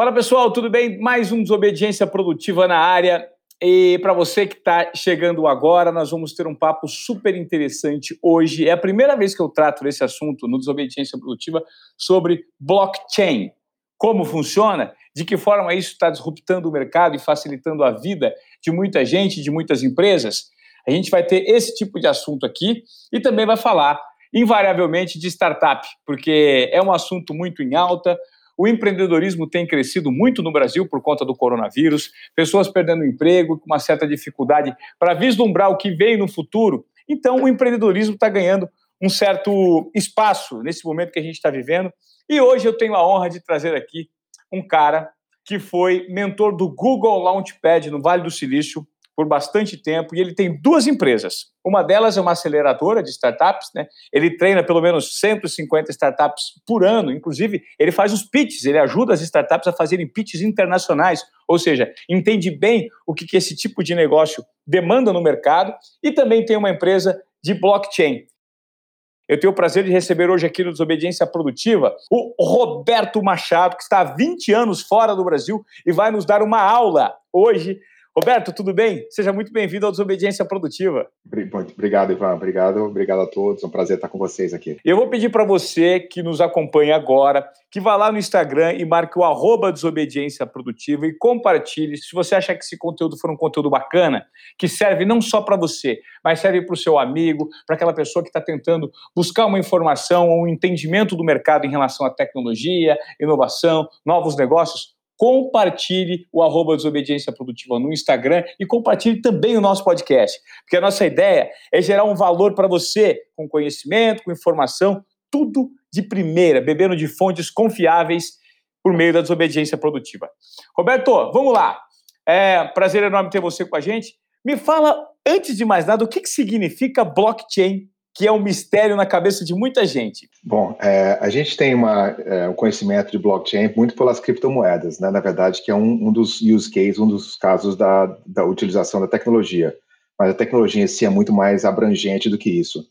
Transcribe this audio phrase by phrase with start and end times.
[0.00, 0.98] Fala pessoal, tudo bem?
[0.98, 3.28] Mais um Desobediência Produtiva na área.
[3.60, 8.66] E para você que está chegando agora, nós vamos ter um papo super interessante hoje.
[8.66, 11.62] É a primeira vez que eu trato desse assunto no Desobediência Produtiva
[11.98, 13.50] sobre blockchain.
[13.98, 14.94] Como funciona?
[15.14, 18.32] De que forma isso está disruptando o mercado e facilitando a vida
[18.62, 20.44] de muita gente, de muitas empresas?
[20.88, 24.00] A gente vai ter esse tipo de assunto aqui e também vai falar,
[24.32, 28.18] invariavelmente, de startup, porque é um assunto muito em alta
[28.60, 33.64] o empreendedorismo tem crescido muito no Brasil por conta do coronavírus, pessoas perdendo emprego, com
[33.64, 36.84] uma certa dificuldade para vislumbrar o que vem no futuro.
[37.08, 38.68] Então, o empreendedorismo está ganhando
[39.00, 41.90] um certo espaço nesse momento que a gente está vivendo.
[42.28, 44.10] E hoje eu tenho a honra de trazer aqui
[44.52, 45.08] um cara
[45.42, 48.86] que foi mentor do Google Launchpad no Vale do Silício,
[49.20, 51.48] por bastante tempo e ele tem duas empresas.
[51.62, 53.86] Uma delas é uma aceleradora de startups, né?
[54.10, 59.12] Ele treina pelo menos 150 startups por ano, inclusive ele faz os pitches, ele ajuda
[59.12, 63.84] as startups a fazerem pitches internacionais, ou seja, entende bem o que, que esse tipo
[63.84, 68.24] de negócio demanda no mercado e também tem uma empresa de blockchain.
[69.28, 73.82] Eu tenho o prazer de receber hoje aqui no Desobediência Produtiva o Roberto Machado, que
[73.82, 77.78] está há 20 anos fora do Brasil e vai nos dar uma aula hoje
[78.16, 79.06] Roberto, tudo bem?
[79.08, 81.06] Seja muito bem-vindo ao Desobediência Produtiva.
[81.24, 82.34] Obrigado, Ivan.
[82.34, 83.62] Obrigado, obrigado a todos.
[83.62, 84.76] É um prazer estar com vocês aqui.
[84.84, 88.84] Eu vou pedir para você que nos acompanha agora, que vá lá no Instagram e
[88.84, 91.96] marque o arroba Desobediência Produtiva e compartilhe.
[91.96, 94.26] Se você achar que esse conteúdo for um conteúdo bacana,
[94.58, 98.24] que serve não só para você, mas serve para o seu amigo, para aquela pessoa
[98.24, 102.98] que está tentando buscar uma informação ou um entendimento do mercado em relação à tecnologia,
[103.20, 109.84] inovação, novos negócios, compartilhe o arroba Desobediência Produtiva no Instagram e compartilhe também o nosso
[109.84, 110.40] podcast.
[110.62, 115.68] Porque a nossa ideia é gerar um valor para você com conhecimento, com informação, tudo
[115.92, 118.38] de primeira, bebendo de fontes confiáveis
[118.82, 120.26] por meio da desobediência produtiva.
[120.74, 121.78] Roberto, vamos lá.
[122.26, 124.14] É prazer enorme ter você com a gente.
[124.42, 128.96] Me fala, antes de mais nada, o que, que significa blockchain que é um mistério
[128.96, 130.28] na cabeça de muita gente?
[130.42, 135.10] Bom, é, a gente tem uma, é, um conhecimento de blockchain muito pelas criptomoedas, né?
[135.10, 139.00] na verdade, que é um, um dos use cases, um dos casos da, da utilização
[139.00, 139.74] da tecnologia.
[140.18, 142.84] Mas a tecnologia em si é muito mais abrangente do que isso.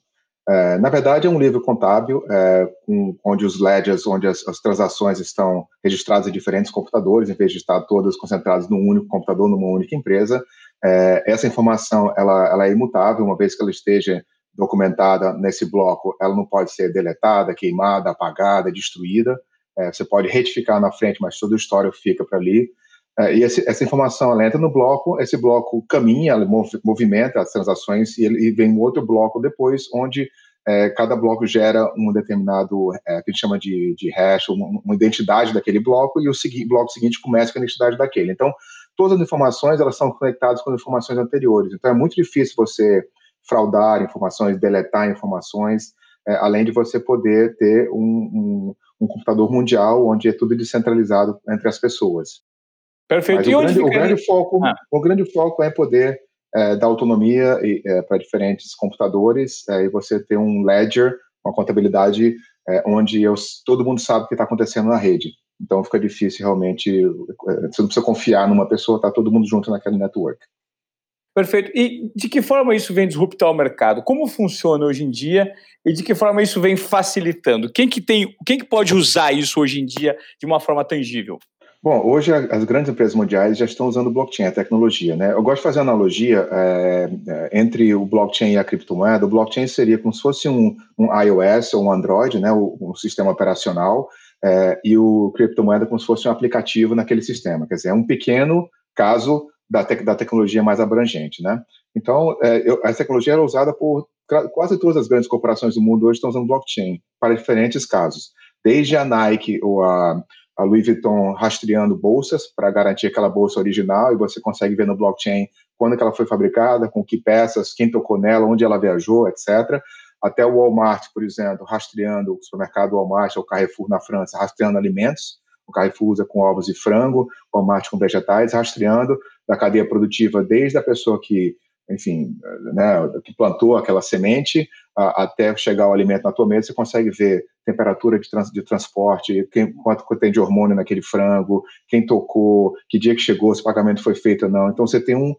[0.50, 4.60] É, na verdade, é um livro contábil, é, com, onde os ledgers, onde as, as,
[4.60, 9.48] transações estão registradas em diferentes computadores, em vez de estar todas concentradas num único computador,
[9.48, 10.44] numa única empresa.
[10.84, 14.26] É, essa informação ela, ela é imutável, uma vez que ela esteja
[14.60, 19.40] documentada nesse bloco, ela não pode ser deletada, queimada, apagada, destruída.
[19.78, 22.70] É, você pode retificar na frente, mas toda a história fica para ali.
[23.18, 26.38] É, e esse, essa informação ela entra no bloco, esse bloco caminha,
[26.84, 30.30] movimenta as transações e, ele, e vem um outro bloco depois, onde
[30.68, 34.82] é, cada bloco gera um determinado, é, que a gente chama de, de hash, uma,
[34.84, 38.32] uma, identidade daquele bloco, e o segui, bloco seguinte começa com a identidade daquele.
[38.32, 38.54] Então,
[38.96, 41.74] todas as informações elas são conectadas com as informações anteriores.
[41.74, 43.04] Então, é muito difícil você
[43.50, 45.94] fraudar informações, deletar informações,
[46.28, 51.40] é, além de você poder ter um, um, um, computador mundial onde é tudo descentralizado
[51.50, 52.42] entre as pessoas.
[53.08, 53.40] Perfeito.
[53.40, 54.76] Mas e o, grande, o grande foco, ah.
[54.92, 56.20] o grande foco é poder
[56.56, 62.36] é, dar autonomia é, para diferentes computadores é, e você ter um ledger, uma contabilidade
[62.68, 63.34] é, onde eu,
[63.66, 65.32] todo mundo sabe o que está acontecendo na rede.
[65.62, 69.72] Então fica difícil realmente, é, você não precisa confiar numa pessoa, está todo mundo junto
[69.72, 70.40] naquele network.
[71.40, 71.72] Perfeito.
[71.74, 74.04] E de que forma isso vem disruptar o mercado?
[74.04, 75.50] Como funciona hoje em dia
[75.86, 77.72] e de que forma isso vem facilitando?
[77.72, 81.40] Quem que tem, quem que pode usar isso hoje em dia de uma forma tangível?
[81.82, 85.32] Bom, hoje as grandes empresas mundiais já estão usando blockchain, a tecnologia, né?
[85.32, 87.10] Eu gosto de fazer analogia é,
[87.54, 89.26] entre o blockchain e a criptomoeda.
[89.26, 92.52] O blockchain seria como se fosse um, um iOS ou um Android, né?
[92.52, 94.10] Um, um sistema operacional,
[94.44, 97.66] é, e o criptomoeda como se fosse um aplicativo naquele sistema.
[97.66, 101.62] Quer dizer, é um pequeno caso da, te da tecnologia mais abrangente, né?
[101.96, 104.08] Então, é, eu, a tecnologia era usada por
[104.54, 108.32] quase todas as grandes corporações do mundo hoje estão usando blockchain para diferentes casos,
[108.64, 110.24] desde a Nike ou a,
[110.56, 114.96] a Louis Vuitton rastreando bolsas para garantir aquela bolsa original e você consegue ver no
[114.96, 115.48] blockchain
[115.78, 119.82] quando ela foi fabricada, com que peças, quem tocou nela, onde ela viajou, etc.
[120.22, 125.40] Até o Walmart, por exemplo, rastreando o supermercado Walmart ou Carrefour na França, rastreando alimentos
[125.70, 129.18] o Carrefour usa com ovos e frango, o Walmart com vegetais, rastreando
[129.50, 131.56] da cadeia produtiva desde a pessoa que,
[131.90, 132.38] enfim,
[132.72, 137.10] né, que plantou aquela semente a, até chegar o alimento na tua mesa, você consegue
[137.10, 142.76] ver temperatura de, trans, de transporte, quem, quanto tem de hormônio naquele frango, quem tocou,
[142.88, 144.70] que dia que chegou, se o pagamento foi feito ou não.
[144.70, 145.34] Então você tem um,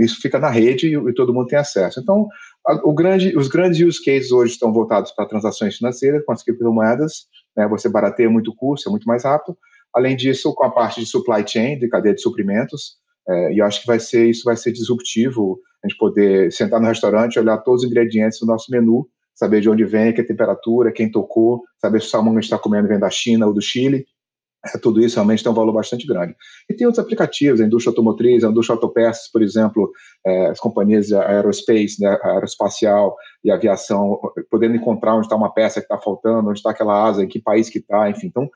[0.00, 2.00] isso fica na rede e, todo mundo tem acesso.
[2.00, 2.26] Então,
[2.66, 7.28] a, grande, os grandes use cases hoje estão voltados para transações financeiras com as criptomoedas,
[7.56, 9.56] né, você barateia muito o custo, é muito mais rápido.
[9.94, 12.96] Além disso, com a parte de supply chain, de cadeia de suprimentos,
[13.28, 16.80] é, e eu acho que vai ser isso vai ser disruptivo, a gente poder sentar
[16.80, 20.24] no restaurante, olhar todos os ingredientes do nosso menu, saber de onde vem, que é
[20.24, 23.46] temperatura, quem tocou, saber se o salmão que a gente está comendo vem da China
[23.46, 24.06] ou do Chile,
[24.74, 26.34] é, tudo isso realmente tem um valor bastante grande.
[26.68, 29.92] E tem outros aplicativos, a indústria automotriz, a indústria autopeças, por exemplo,
[30.24, 33.14] é, as companhias aerospace, né, aeroespacial
[33.44, 34.18] e aviação,
[34.50, 37.40] podendo encontrar onde está uma peça que está faltando, onde está aquela asa, em que
[37.40, 38.28] país que está, enfim.
[38.28, 38.48] Então,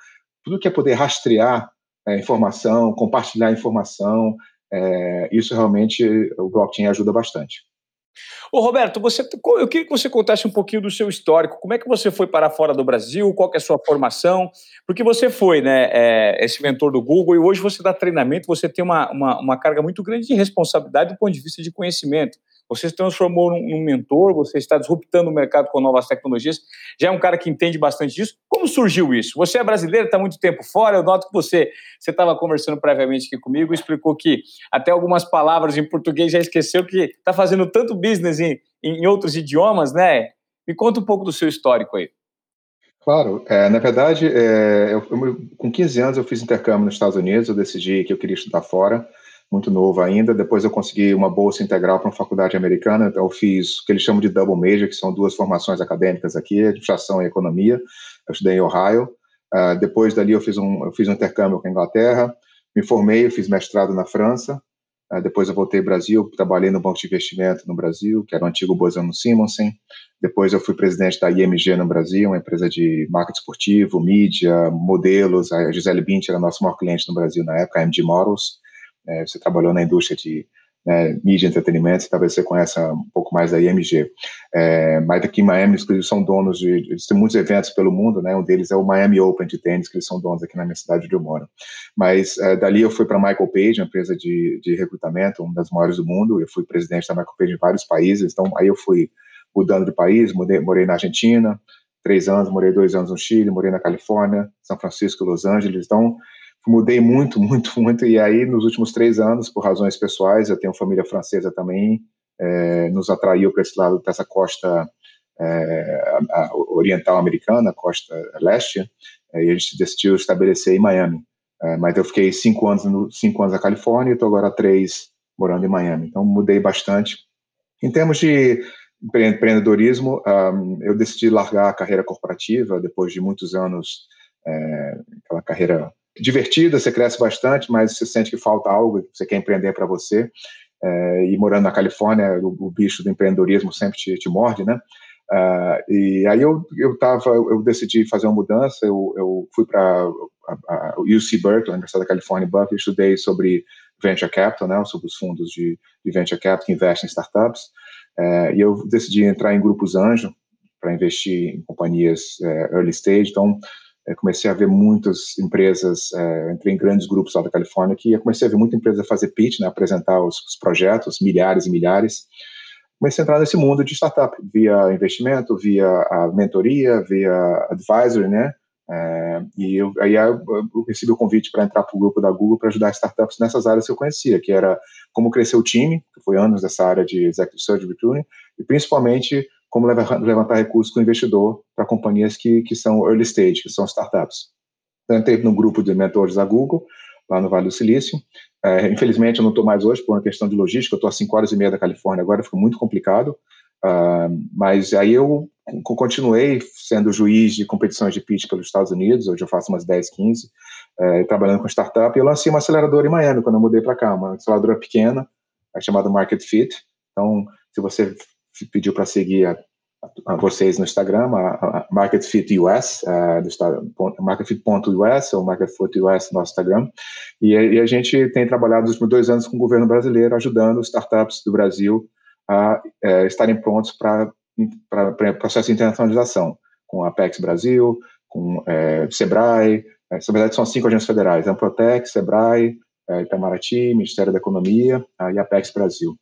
[0.43, 1.71] tudo que é poder rastrear
[2.09, 4.37] é, informação, compartilhar informação,
[4.73, 6.05] é, isso realmente
[6.39, 7.71] o blockchain ajuda bastante.
[8.53, 9.23] Ô Roberto, você,
[9.59, 11.59] eu queria que você contasse um pouquinho do seu histórico.
[11.61, 13.33] Como é que você foi para fora do Brasil?
[13.33, 14.51] Qual é a sua formação?
[14.87, 18.69] Porque você foi, né, é, esse mentor do Google e hoje você dá treinamento, você
[18.69, 22.39] tem uma, uma, uma carga muito grande de responsabilidade do ponto de vista de conhecimento.
[22.69, 26.61] Você se transformou num, num, mentor, você está disruptando o mercado com novas tecnologias,
[27.01, 28.37] já é um cara que entende bastante disso.
[28.61, 29.39] Como surgiu isso?
[29.39, 33.27] Você é brasileiro, está muito tempo fora, eu noto que você você estava conversando previamente
[33.27, 37.95] aqui comigo, explicou que até algumas palavras em português já esqueceu que está fazendo tanto
[37.95, 40.29] business em, em outros idiomas, né?
[40.69, 42.11] Me conta um pouco do seu histórico aí.
[43.03, 47.17] Claro, é, na verdade, é, eu, eu, com 15 anos eu fiz intercâmbio nos Estados
[47.17, 49.09] Unidos, eu decidi que eu queria estudar fora,
[49.51, 50.33] muito novo ainda.
[50.33, 53.93] Depois eu consegui uma bolsa integral para uma faculdade americana, então eu fiz o que
[53.93, 57.81] eles chamam de double major, que são duas formações acadêmicas aqui, administração e economia.
[58.31, 59.11] Eu estudei em Ohio.
[59.53, 62.33] Uh, depois dali eu fiz um eu fiz um intercâmbio com a Inglaterra,
[62.75, 64.63] me formei, fiz mestrado na França.
[65.13, 68.45] Uh, depois eu voltei ao Brasil, trabalhei no banco de investimento no Brasil, que era
[68.45, 69.73] o antigo Bozano Simonsen.
[70.23, 75.51] Depois eu fui presidente da IMG no Brasil, uma empresa de marketing esportivo, mídia, modelos.
[75.51, 78.61] A Gisele Bint era nosso maior cliente no Brasil na época, a MG Models
[79.09, 80.47] é, você trabalhou na indústria de
[80.85, 84.11] né, mídia e entretenimento, talvez você conheça um pouco mais da IMG.
[84.55, 88.23] É, mas aqui em Miami, eles são donos de, eles têm muitos eventos pelo mundo,
[88.23, 90.65] né, um deles é o Miami Open de tênis, que eles são donos aqui na
[90.65, 91.49] minha cidade onde eu moro.
[91.97, 95.71] Mas é, dali eu fui para Michael Page, uma empresa de, de recrutamento, uma das
[95.71, 98.77] maiores do mundo, eu fui presidente da Michael Page em vários países, então aí eu
[98.77, 99.11] fui
[99.55, 101.61] mudando de país, mudei, morei na Argentina,
[102.03, 106.17] três anos, morei dois anos no Chile, morei na Califórnia, São Francisco, Los Angeles, então
[106.67, 108.07] mudei muito, muito, muito.
[108.07, 112.01] E aí, nos últimos três anos, por razões pessoais, eu tenho família francesa também,
[112.39, 114.89] é, nos atraiu para esse lado dessa costa
[115.41, 116.21] é,
[116.69, 118.91] oriental americana, costa leste,
[119.35, 121.23] é, e a gente decidiu estabelecer em Miami.
[121.63, 125.11] É, mas eu fiquei cinco anos, no, cinco anos na Califórnia e estou agora três
[125.39, 126.09] morando em Miami.
[126.09, 127.19] Então, mudei bastante.
[127.83, 128.63] Em termos de
[129.03, 134.07] empreendedorismo, um, eu decidi largar a carreira corporativa depois de muitos anos,
[134.47, 139.37] é, aquela carreira divertida, você cresce bastante, mas você sente que falta algo, você quer
[139.37, 140.31] empreender para você.
[140.83, 144.81] É, e morando na Califórnia, o, o, bicho do empreendedorismo sempre te, te morde, né?
[145.31, 150.09] Uh, e aí eu eu tava eu decidi fazer uma mudança eu, eu fui para
[150.97, 153.65] o UC Berkeley, Universidade da Califórnia Berkeley, estudei sobre
[154.03, 157.61] venture capital, né, sobre os fundos de, de venture capital que investem em startups.
[158.19, 160.35] Uh, e eu decidi entrar em grupos anjo
[160.81, 163.31] para investir em companhias uh, early stage.
[163.31, 163.59] Então
[164.09, 168.17] é, comecei a ver muitas empresas, é, entrei em grandes grupos lá da Califórnia, que
[168.19, 172.27] comecei a ver muita empresa fazer pitch, né, apresentar os, os, projetos, milhares e milhares.
[172.99, 177.33] Comecei a entrar nesse mundo de startup, via investimento, via a mentoria, via
[177.71, 178.53] advisory, né,
[178.93, 180.43] é, e eu, aí eu,
[180.75, 183.65] eu recebi o convite para entrar para o grupo da Google para ajudar startups nessas
[183.65, 184.77] áreas que eu conhecia, que era
[185.13, 188.27] como crescer o time, que foi anos dessa área de executive search recruiting,
[188.59, 193.63] e principalmente como levantar recursos com o investidor para companhias que, que são early stage,
[193.63, 194.49] que são startups.
[195.05, 196.85] Então, eu entrei no grupo de mentores da Google,
[197.29, 198.19] lá no Vale do Silício.
[198.65, 201.13] É, infelizmente, eu não estou mais hoje por uma questão de logística, eu estou a
[201.13, 203.37] 5 horas e meia da Califórnia agora, ficou muito complicado.
[203.83, 205.49] Uh, mas aí eu
[205.85, 210.11] continuei sendo juiz de competições de pitch pelos Estados Unidos, hoje eu faço umas 10,
[210.11, 210.51] 15,
[210.99, 213.97] é, trabalhando com startup, e eu lancei uma aceleradora em Miami quando eu mudei para
[213.97, 215.27] cá, uma aceleradora pequena,
[215.75, 216.77] é chamada Market Fit.
[217.13, 218.15] Então, se você
[218.73, 219.57] pediu para seguir a,
[220.27, 223.03] a, vocês no Instagram, a, a MarketFit US,
[224.17, 226.89] do MarketFit.us ou MarketFit US no Instagram,
[227.41, 230.81] e, e, a gente tem trabalhado nos últimos dois anos com o governo brasileiro, ajudando
[230.81, 232.09] startups do Brasil
[232.49, 234.33] a é, estarem prontos para
[235.39, 240.89] processo de internacionalização, com a Apex Brasil, com é, Sebrae, é, na verdade são cinco
[240.89, 242.77] agências federais, Amprotec, Sebrae,
[243.09, 246.17] é, Itamaraty, Ministério da Economia e Apex Brasil.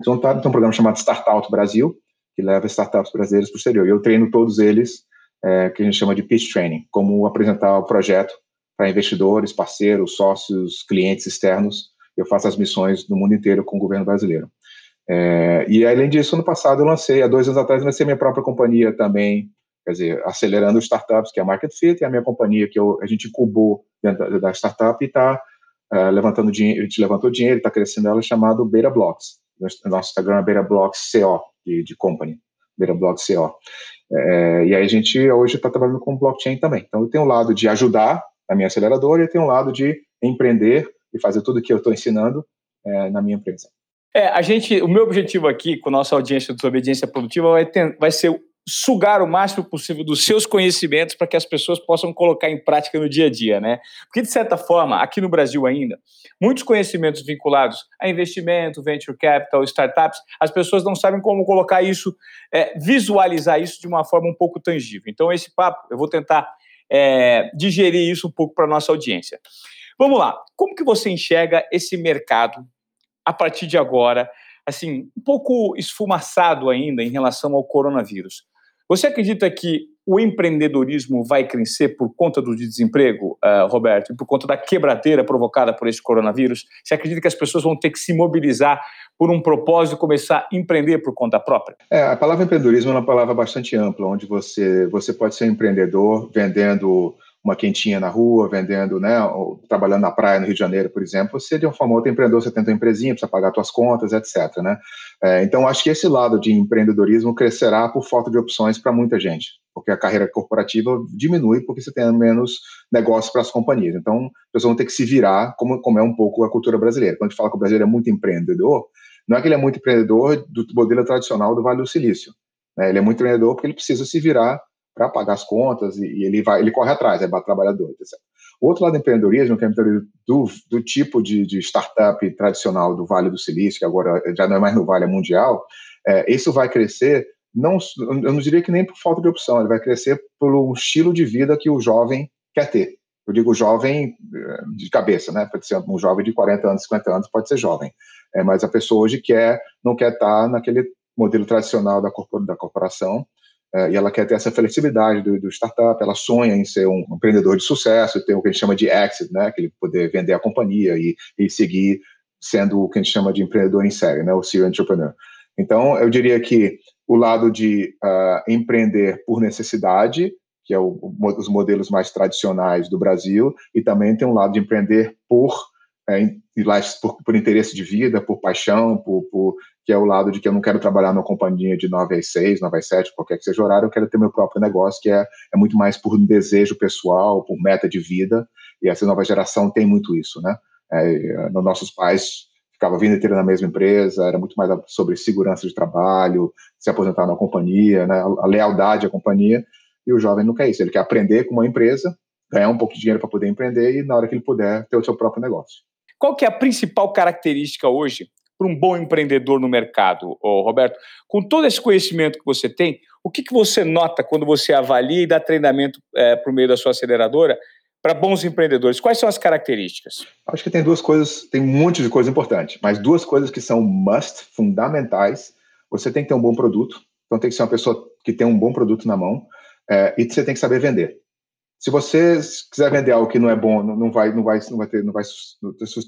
[0.00, 1.96] Então, tá, tem um programa chamado Startup Brasil,
[2.34, 3.86] que leva startups brasileiras para o exterior.
[3.86, 5.04] E eu treino todos eles,
[5.44, 8.34] é, que a gente chama de pitch training, como apresentar o projeto
[8.76, 11.90] para investidores, parceiros, sócios, clientes externos.
[12.16, 14.50] Eu faço as missões no mundo inteiro com o governo brasileiro.
[15.08, 18.18] É, e além disso, no passado eu lancei, há dois anos atrás, eu lancei minha
[18.18, 19.50] própria companhia também
[19.86, 22.98] quer dizer, acelerando startups, que é a Market Fit, e a minha companhia, que eu,
[23.00, 25.40] a gente incubou dentro da, da startup e está
[25.92, 29.38] uh, é, levantando dinheiro, a gente levantou dinheiro, está crescendo ela, chamado Beira Blocks.
[29.60, 32.38] Nosso Instagram é Beira Blocks CO, de, de company,
[32.76, 33.54] Beira Blocks CO.
[34.12, 36.84] É, e aí a gente hoje está trabalhando com blockchain também.
[36.86, 40.00] Então, eu tenho um lado de ajudar a minha aceleradora e tenho um lado de
[40.22, 42.44] empreender e fazer tudo que eu estou ensinando
[42.84, 43.68] é, na minha empresa.
[44.14, 47.66] É, a gente, o meu objetivo aqui com a nossa audiência de desobediência produtiva vai,
[47.66, 52.12] ter, vai ser sugar o máximo possível dos seus conhecimentos para que as pessoas possam
[52.12, 53.78] colocar em prática no dia a dia, né?
[54.06, 55.98] Porque, de certa forma, aqui no Brasil ainda,
[56.40, 62.16] muitos conhecimentos vinculados a investimento, venture capital, startups, as pessoas não sabem como colocar isso,
[62.52, 65.04] é, visualizar isso de uma forma um pouco tangível.
[65.06, 66.48] Então, esse papo, eu vou tentar
[66.90, 69.38] é, digerir isso um pouco para a nossa audiência.
[69.96, 72.66] Vamos lá, como que você enxerga esse mercado
[73.24, 74.28] a partir de agora,
[74.66, 78.44] assim, um pouco esfumaçado ainda em relação ao coronavírus?
[78.88, 84.24] Você acredita que o empreendedorismo vai crescer por conta do desemprego, uh, Roberto, e por
[84.24, 86.64] conta da quebradeira provocada por esse coronavírus?
[86.84, 88.80] Você acredita que as pessoas vão ter que se mobilizar
[89.18, 91.76] por um propósito começar a empreender por conta própria?
[91.90, 96.30] É, a palavra empreendedorismo é uma palavra bastante ampla, onde você, você pode ser empreendedor
[96.32, 97.16] vendendo
[97.46, 101.00] uma quentinha na rua, vendendo, né, ou trabalhando na praia no Rio de Janeiro, por
[101.00, 103.70] exemplo, você de uma forma ou outra empreendedor, você tem uma empresinha, precisa pagar suas
[103.70, 104.56] contas, etc.
[104.58, 104.76] Né?
[105.22, 109.20] É, então, acho que esse lado de empreendedorismo crescerá por falta de opções para muita
[109.20, 112.58] gente, porque a carreira corporativa diminui porque você tem menos
[112.92, 113.94] negócios para as companhias.
[113.94, 116.76] Então, as pessoas vão ter que se virar, como, como é um pouco a cultura
[116.76, 117.16] brasileira.
[117.16, 118.86] Quando a gente fala que o brasileiro é muito empreendedor,
[119.28, 122.32] não é que ele é muito empreendedor do modelo tradicional do Vale do Silício.
[122.76, 122.88] Né?
[122.88, 124.60] Ele é muito empreendedor porque ele precisa se virar
[124.96, 128.18] para pagar as contas e, e, ele vai, ele corre atrás, é trabalhador, etc.
[128.58, 129.72] O outro lado do empreendedorismo, que é o
[130.26, 134.56] do, do tipo de, de, startup tradicional do Vale do Silício, que agora já não
[134.56, 135.62] é mais no Vale, é mundial,
[136.08, 139.68] é, isso vai crescer, não, eu não diria que nem por falta de opção, ele
[139.68, 142.96] vai crescer pelo estilo de vida que o jovem quer ter.
[143.26, 145.46] Eu digo jovem é, de cabeça, né?
[145.50, 147.92] Pode ser um jovem de 40 anos, 50 anos, pode ser jovem.
[148.34, 150.86] É, mas a pessoa hoje quer, não quer estar naquele
[151.16, 153.26] modelo tradicional da, corpor, da corporação,
[153.90, 157.56] e ela quer ter essa flexibilidade do, do, startup, ela sonha em ser um empreendedor
[157.56, 160.32] de sucesso, ter o que a gente chama de exit, né, que ele poder vender
[160.32, 162.00] a companhia e, e seguir
[162.40, 165.12] sendo o que a gente chama de empreendedor em série, né, o serial entrepreneur.
[165.58, 170.32] Então, eu diria que o lado de uh, empreender por necessidade,
[170.64, 170.98] que é o,
[171.38, 175.54] os modelos mais tradicionais do Brasil, e também tem um lado de empreender por
[176.08, 176.36] é,
[177.02, 179.56] por, por, interesse de vida, por paixão, por, por,
[179.86, 182.32] que é o lado de que eu não quero trabalhar numa companhia de 9 às
[182.32, 185.00] 6, 9 às 7, qualquer que seja o horário, eu quero ter meu próprio negócio,
[185.00, 185.24] que é,
[185.54, 188.48] é muito mais por um desejo pessoal, por meta de vida,
[188.82, 190.56] e essa nova geração tem muito isso, né?
[190.92, 195.68] É, nossos pais ficavam a vida inteira na mesma empresa, era muito mais sobre segurança
[195.68, 198.20] de trabalho, se aposentar na companhia, né?
[198.20, 199.64] a lealdade à companhia,
[200.04, 202.16] e o jovem não quer isso, ele quer aprender com uma empresa,
[202.50, 204.96] ganhar um pouco de dinheiro para poder empreender e na hora que ele puder ter
[204.96, 205.82] o seu próprio negócio.
[206.18, 208.28] Qual que é a principal característica hoje
[208.58, 210.98] para um bom empreendedor no mercado, Roberto?
[211.28, 215.22] Com todo esse conhecimento que você tem, o que, que você nota quando você avalia
[215.22, 217.58] e dá treinamento é, por meio da sua aceleradora
[218.02, 219.00] para bons empreendedores?
[219.00, 220.26] Quais são as características?
[220.46, 223.60] Acho que tem duas coisas, tem um monte de coisa importante, mas duas coisas que
[223.60, 225.54] são must, fundamentais.
[225.90, 228.46] Você tem que ter um bom produto, então tem que ser uma pessoa que tem
[228.46, 229.46] um bom produto na mão,
[229.90, 231.16] é, e você tem que saber vender.
[231.78, 234.86] Se você quiser vender algo que não é bom, não vai, não vai, não vai
[234.86, 235.24] ter, não vai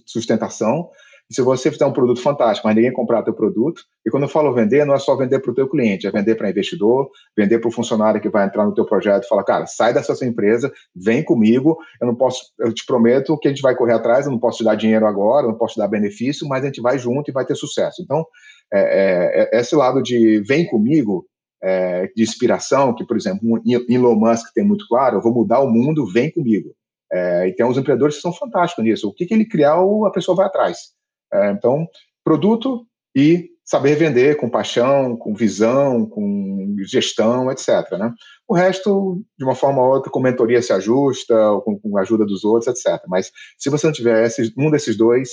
[0.07, 0.91] sustentação.
[1.31, 4.55] Se você fizer um produto fantástico, mas ninguém comprar teu produto, e quando eu falo
[4.55, 7.69] vender, não é só vender para o teu cliente, é vender para investidor, vender para
[7.69, 10.73] o funcionário que vai entrar no teu projeto e falar, cara, sai dessa sua empresa,
[10.97, 14.33] vem comigo, eu não posso, eu te prometo que a gente vai correr atrás, eu
[14.33, 16.81] não posso te dar dinheiro agora, eu não posso te dar benefício, mas a gente
[16.81, 18.01] vai junto e vai ter sucesso.
[18.03, 18.25] Então,
[18.73, 21.27] é, é, é esse lado de vem comigo
[21.63, 25.69] é, de inspiração, que, por exemplo, Elon Musk tem muito claro, eu vou mudar o
[25.69, 26.75] mundo, vem comigo.
[27.13, 29.09] É, e tem uns empreendedores que são fantásticos nisso.
[29.09, 30.98] O que, que ele criar, a pessoa vai atrás.
[31.33, 31.87] É, então,
[32.25, 37.69] produto e saber vender com paixão, com visão, com gestão, etc.
[37.99, 38.13] Né?
[38.49, 42.25] O resto, de uma forma ou outra, com mentoria se ajusta, com, com a ajuda
[42.25, 43.03] dos outros, etc.
[43.07, 45.29] Mas se você não tiver esses, um desses dois,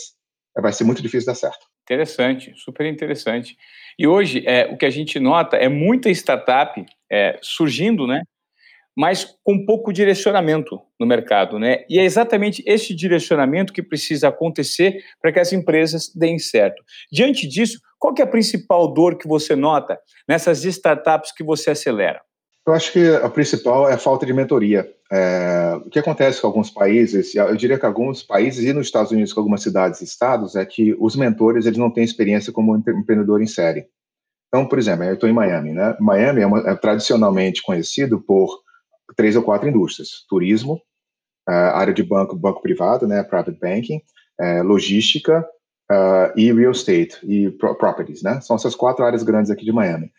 [0.61, 1.65] vai ser muito difícil dar certo.
[1.83, 3.55] Interessante, super interessante.
[3.97, 8.21] E hoje, é, o que a gente nota é muita startup é, surgindo, né?
[8.95, 11.83] Mas com pouco direcionamento no mercado, né?
[11.89, 16.81] E é exatamente esse direcionamento que precisa acontecer para que as empresas deem certo.
[17.11, 22.21] Diante disso, qual é a principal dor que você nota nessas startups que você acelera?
[22.67, 24.89] Eu acho que a principal é a falta de mentoria.
[25.11, 29.11] É, o que acontece com alguns países, eu diria que alguns países e nos Estados
[29.11, 32.75] Unidos com algumas cidades e estados, é que os mentores eles não têm experiência como
[32.75, 33.85] empreendedor em série.
[34.47, 35.95] Então, por exemplo, eu estou em Miami, né?
[35.99, 38.63] Miami é, uma, é, tradicionalmente conhecido por
[39.15, 40.75] três ou quatro indústrias: turismo,
[41.47, 43.23] uh, área de banco, banco privado, né?
[43.23, 44.01] Private banking,
[44.39, 45.45] uh, logística
[45.91, 48.39] uh, e real estate e pro properties, né?
[48.41, 50.11] São essas quatro áreas grandes aqui de Miami.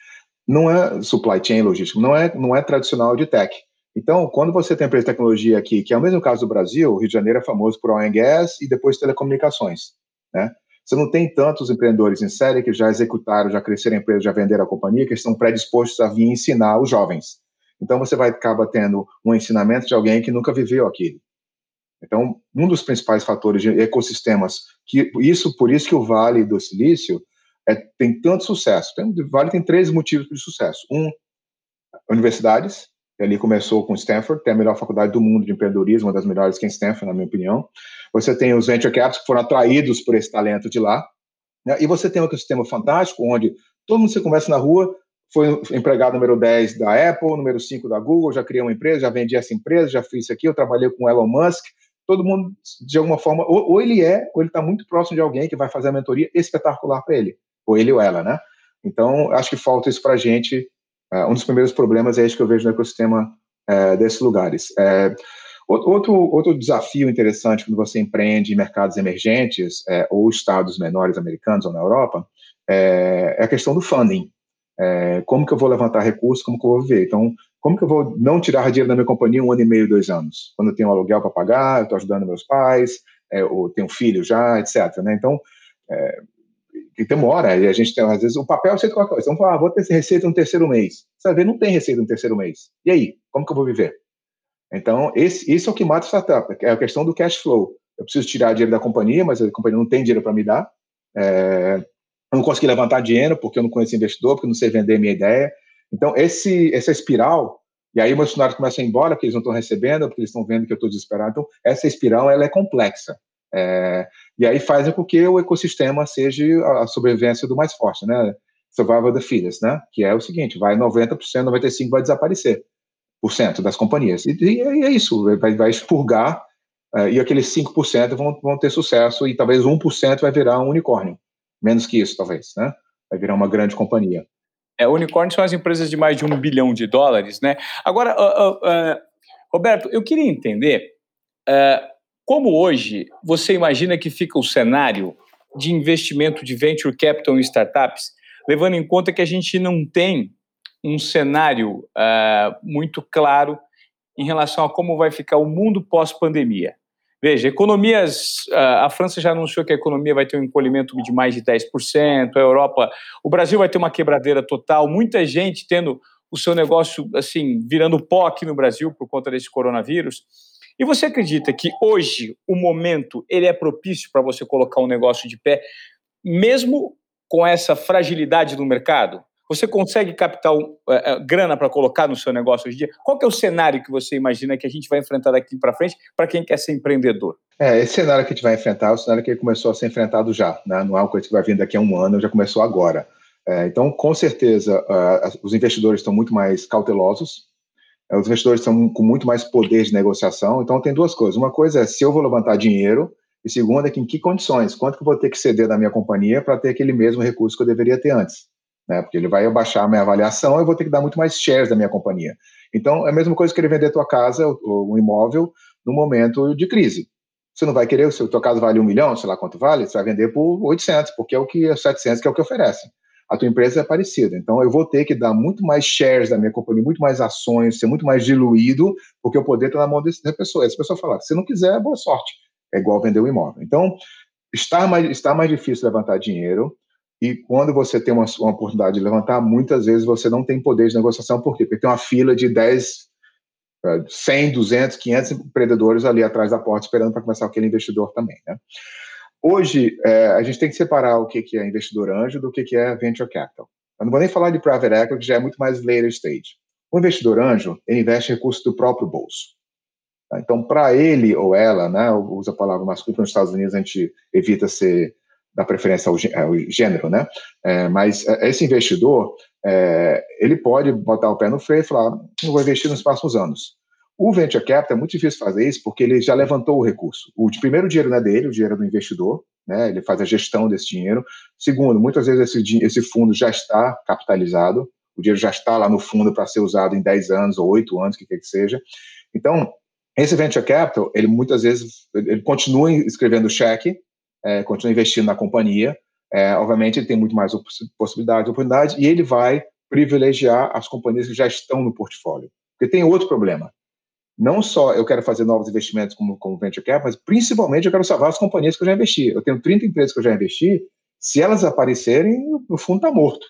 [0.47, 3.55] Não é supply chain logístico, não é não é tradicional de tech.
[3.97, 6.93] Então, quando você tem empresa de tecnologia aqui, que é o mesmo caso do Brasil,
[6.93, 9.93] o Rio de Janeiro é famoso por oil gas e depois telecomunicações,
[10.35, 10.53] né?
[10.85, 14.33] Você não tem tantos empreendedores em série que já executaram, já cresceram a empresa, já
[14.33, 17.41] venderam a companhia, que estão predispostos a vir ensinar os jovens.
[17.81, 21.21] Então, você vai acabar tendo um ensinamento de alguém que nunca viveu aquilo.
[22.03, 26.61] Então, um dos principais fatores de ecossistemas, que isso por isso que o Vale do
[26.61, 27.21] Silício
[27.69, 28.95] é, tem tanto sucesso.
[28.95, 30.87] Tem, o Vale tem três motivos de sucesso.
[30.91, 31.11] Um,
[32.11, 32.89] universidades,
[33.21, 36.59] ali começou com Stanford, tem a melhor faculdade do mundo de empreendedorismo, uma das melhores
[36.59, 37.69] que é Stanford, na minha opinião.
[38.13, 41.05] Você tem os venture caps que foram atraídos por esse talento de lá.
[41.65, 41.79] Né?
[41.81, 43.55] E você tem um ecossistema fantástico, onde
[43.87, 44.95] todo mundo que você conversa na rua
[45.33, 49.11] foi empregado número 10 da Apple, número 5 da Google, já criei uma empresa, já
[49.11, 51.65] vendi essa empresa, já fiz isso aqui, eu trabalhei com Elon Musk.
[52.07, 52.53] Todo mundo,
[52.87, 55.57] de alguma forma, ou, ou ele é, ou ele está muito próximo de alguém que
[55.57, 58.39] vai fazer a mentoria espetacular para ele, ou ele ou ela, né?
[58.85, 60.69] Então, acho que falta isso para a gente.
[61.13, 63.29] Uh, um dos primeiros problemas é isso que eu vejo no ecossistema
[63.69, 64.71] uh, desses lugares.
[64.71, 65.17] Uh,
[65.69, 71.67] Outro, outro desafio interessante quando você empreende em mercados emergentes é, ou estados menores americanos
[71.67, 72.25] ou na Europa
[72.71, 74.31] é, é a questão do funding.
[74.79, 77.07] É, como que eu vou levantar recursos, como que eu vou viver?
[77.07, 79.89] Então, como que eu vou não tirar dinheiro da minha companhia um ano e meio,
[79.89, 80.53] dois anos?
[80.57, 83.01] Quando eu tenho um aluguel para pagar, eu estou ajudando meus pais,
[83.33, 84.97] é, ou tenho filho já, etc.
[85.03, 85.15] Né?
[85.15, 85.41] Então,
[85.91, 86.21] é,
[87.09, 89.33] demora, e a gente tem, às vezes, o papel é qualquer coisa.
[89.33, 91.05] Então, ah, vou ter receita no terceiro mês.
[91.19, 92.71] Você vai ver, não tem receita no terceiro mês.
[92.85, 93.95] E aí, como que eu vou viver?
[94.73, 97.73] Então, esse, esse é o que mata a startup, é a questão do cash flow.
[97.99, 100.69] Eu preciso tirar dinheiro da companhia, mas a companhia não tem dinheiro para me dar.
[101.17, 101.85] É,
[102.37, 105.53] não consegui levantar dinheiro porque eu não conheço investidor, porque não sei vender minha ideia.
[105.93, 107.61] Então, esse, essa espiral,
[107.95, 110.31] e aí meus funcionários começam a ir embora porque eles não estão recebendo, porque eles
[110.31, 111.31] estão vendo que eu estou desesperado.
[111.31, 113.17] Então, essa espiral ela é complexa.
[113.55, 114.07] É,
[114.39, 116.45] e aí faz com que o ecossistema seja
[116.83, 118.35] a sobrevivência do mais forte, né?
[118.71, 119.81] Survival the fittest, né?
[119.93, 122.63] Que é o seguinte, vai 90%, 95% vai desaparecer
[123.63, 124.27] das companhias.
[124.27, 126.45] E, e é isso, vai, vai expurgar,
[126.95, 131.19] uh, e aqueles 5% vão, vão ter sucesso, e talvez 1% vai virar um unicórnio.
[131.63, 132.73] Menos que isso, talvez, né?
[133.11, 134.27] Vai virar uma grande companhia.
[134.79, 137.57] É, unicórnios são as empresas de mais de um bilhão de dólares, né?
[137.85, 139.01] Agora, uh, uh,
[139.53, 140.95] Roberto, eu queria entender
[142.27, 145.17] como hoje você imagina que fica o cenário
[145.57, 148.13] de investimento de venture capital em startups,
[148.49, 150.33] levando em conta que a gente não tem
[150.85, 153.59] um cenário uh, muito claro
[154.17, 156.75] em relação a como vai ficar o mundo pós-pandemia.
[157.29, 161.11] Veja, economias, uh, a França já anunciou que a economia vai ter um encolhimento de
[161.11, 162.89] mais de 10%, a Europa,
[163.21, 167.99] o Brasil vai ter uma quebradeira total, muita gente tendo o seu negócio assim virando
[167.99, 170.23] pó aqui no Brasil por conta desse coronavírus.
[170.79, 175.29] E você acredita que hoje o momento ele é propício para você colocar um negócio
[175.29, 175.61] de pé,
[176.25, 176.97] mesmo
[177.29, 179.21] com essa fragilidade do mercado?
[179.49, 182.91] Você consegue captar uh, uh, grana para colocar no seu negócio hoje em dia?
[183.05, 185.97] Qual é o cenário que você imagina que a gente vai enfrentar daqui para frente
[186.17, 187.37] para quem quer ser empreendedor?
[187.59, 189.87] É, esse cenário que a gente vai enfrentar é o cenário que começou a ser
[189.87, 190.83] enfrentado já, né?
[190.83, 193.07] não é uma coisa que vai vir daqui a um ano, já começou agora.
[193.49, 197.45] É, então, com certeza, uh, os investidores estão muito mais cautelosos,
[198.11, 200.61] é, os investidores estão com muito mais poder de negociação.
[200.61, 201.37] Então, tem duas coisas.
[201.37, 203.13] Uma coisa é se eu vou levantar dinheiro,
[203.45, 205.79] e segunda é que em que condições, quanto que eu vou ter que ceder da
[205.79, 208.49] minha companhia para ter aquele mesmo recurso que eu deveria ter antes
[208.89, 209.03] né?
[209.03, 211.69] Porque ele vai abaixar a minha avaliação, eu vou ter que dar muito mais shares
[211.69, 212.35] da minha companhia.
[212.75, 215.53] Então, é a mesma coisa que ele vender a tua casa, um imóvel,
[215.85, 217.09] no momento de crise.
[217.55, 219.87] Você não vai querer, se a tua casa vale um milhão, sei lá quanto vale,
[219.87, 222.43] você vai vender por 800, porque é o que é 700, que é o que
[222.43, 222.87] oferece.
[223.31, 224.37] A tua empresa é parecida.
[224.37, 227.79] Então, eu vou ter que dar muito mais shares da minha companhia, muito mais ações,
[227.79, 230.67] ser muito mais diluído, porque o poder está na mão dessa pessoa.
[230.67, 232.35] Essa pessoa fala, se não quiser, boa sorte.
[232.75, 233.63] É igual vender um imóvel.
[233.63, 233.97] Então,
[234.55, 236.77] está mais, está mais difícil levantar dinheiro,
[237.21, 240.89] e quando você tem uma, uma, oportunidade de levantar, muitas vezes você não tem poder
[240.89, 241.65] de negociação, por quê?
[241.65, 243.09] Porque tem uma fila de 10,
[244.09, 248.59] 100, 200, 500 empreendedores ali atrás da porta esperando para começar aquele investidor também, né?
[249.43, 252.65] Hoje, é, a gente tem que separar o que, que é investidor anjo do que,
[252.65, 253.69] que é venture capital.
[253.99, 256.57] Eu não vou nem falar de private equity, que já é muito mais later stage.
[256.91, 259.55] O investidor anjo, ele investe recursos do próprio bolso.
[260.29, 260.41] Tá?
[260.41, 264.13] Então, para ele ou ela, né, usa a palavra masculina nos Estados Unidos, a gente
[264.33, 265.15] evita ser
[265.57, 266.19] da preferência ao,
[266.69, 267.27] gênero, né?
[267.65, 272.11] É, mas é, esse investidor, é, ele pode botar o pé no freio e falar,
[272.11, 273.75] não vou investir nos próximos anos.
[274.19, 277.33] O venture capital é muito difícil fazer isso porque ele já levantou o recurso.
[277.35, 279.89] O primeiro dinheiro não é dele, o dinheiro é do investidor, né?
[279.89, 281.25] Ele faz a gestão desse dinheiro.
[281.59, 285.99] Segundo, muitas vezes esse, esse fundo já está capitalizado, o dinheiro já está lá no
[285.99, 288.81] fundo para ser usado em 10 anos ou 8 anos, o que quer que seja.
[289.35, 289.73] Então,
[290.17, 293.99] esse venture capital, ele muitas vezes ele continua escrevendo cheque,
[294.45, 295.97] é, continua investindo na companhia.
[296.33, 297.53] É, obviamente, ele tem muito mais
[297.97, 302.51] possibilidade, oportunidade, e ele vai privilegiar as companhias que já estão no portfólio.
[302.79, 303.73] Porque tem outro problema.
[304.39, 308.05] Não só eu quero fazer novos investimentos como, como venture capital, mas principalmente eu quero
[308.05, 309.29] salvar as companhias que eu já investi.
[309.29, 310.83] Eu tenho 30 empresas que eu já investi,
[311.19, 313.47] se elas aparecerem, o fundo está morto.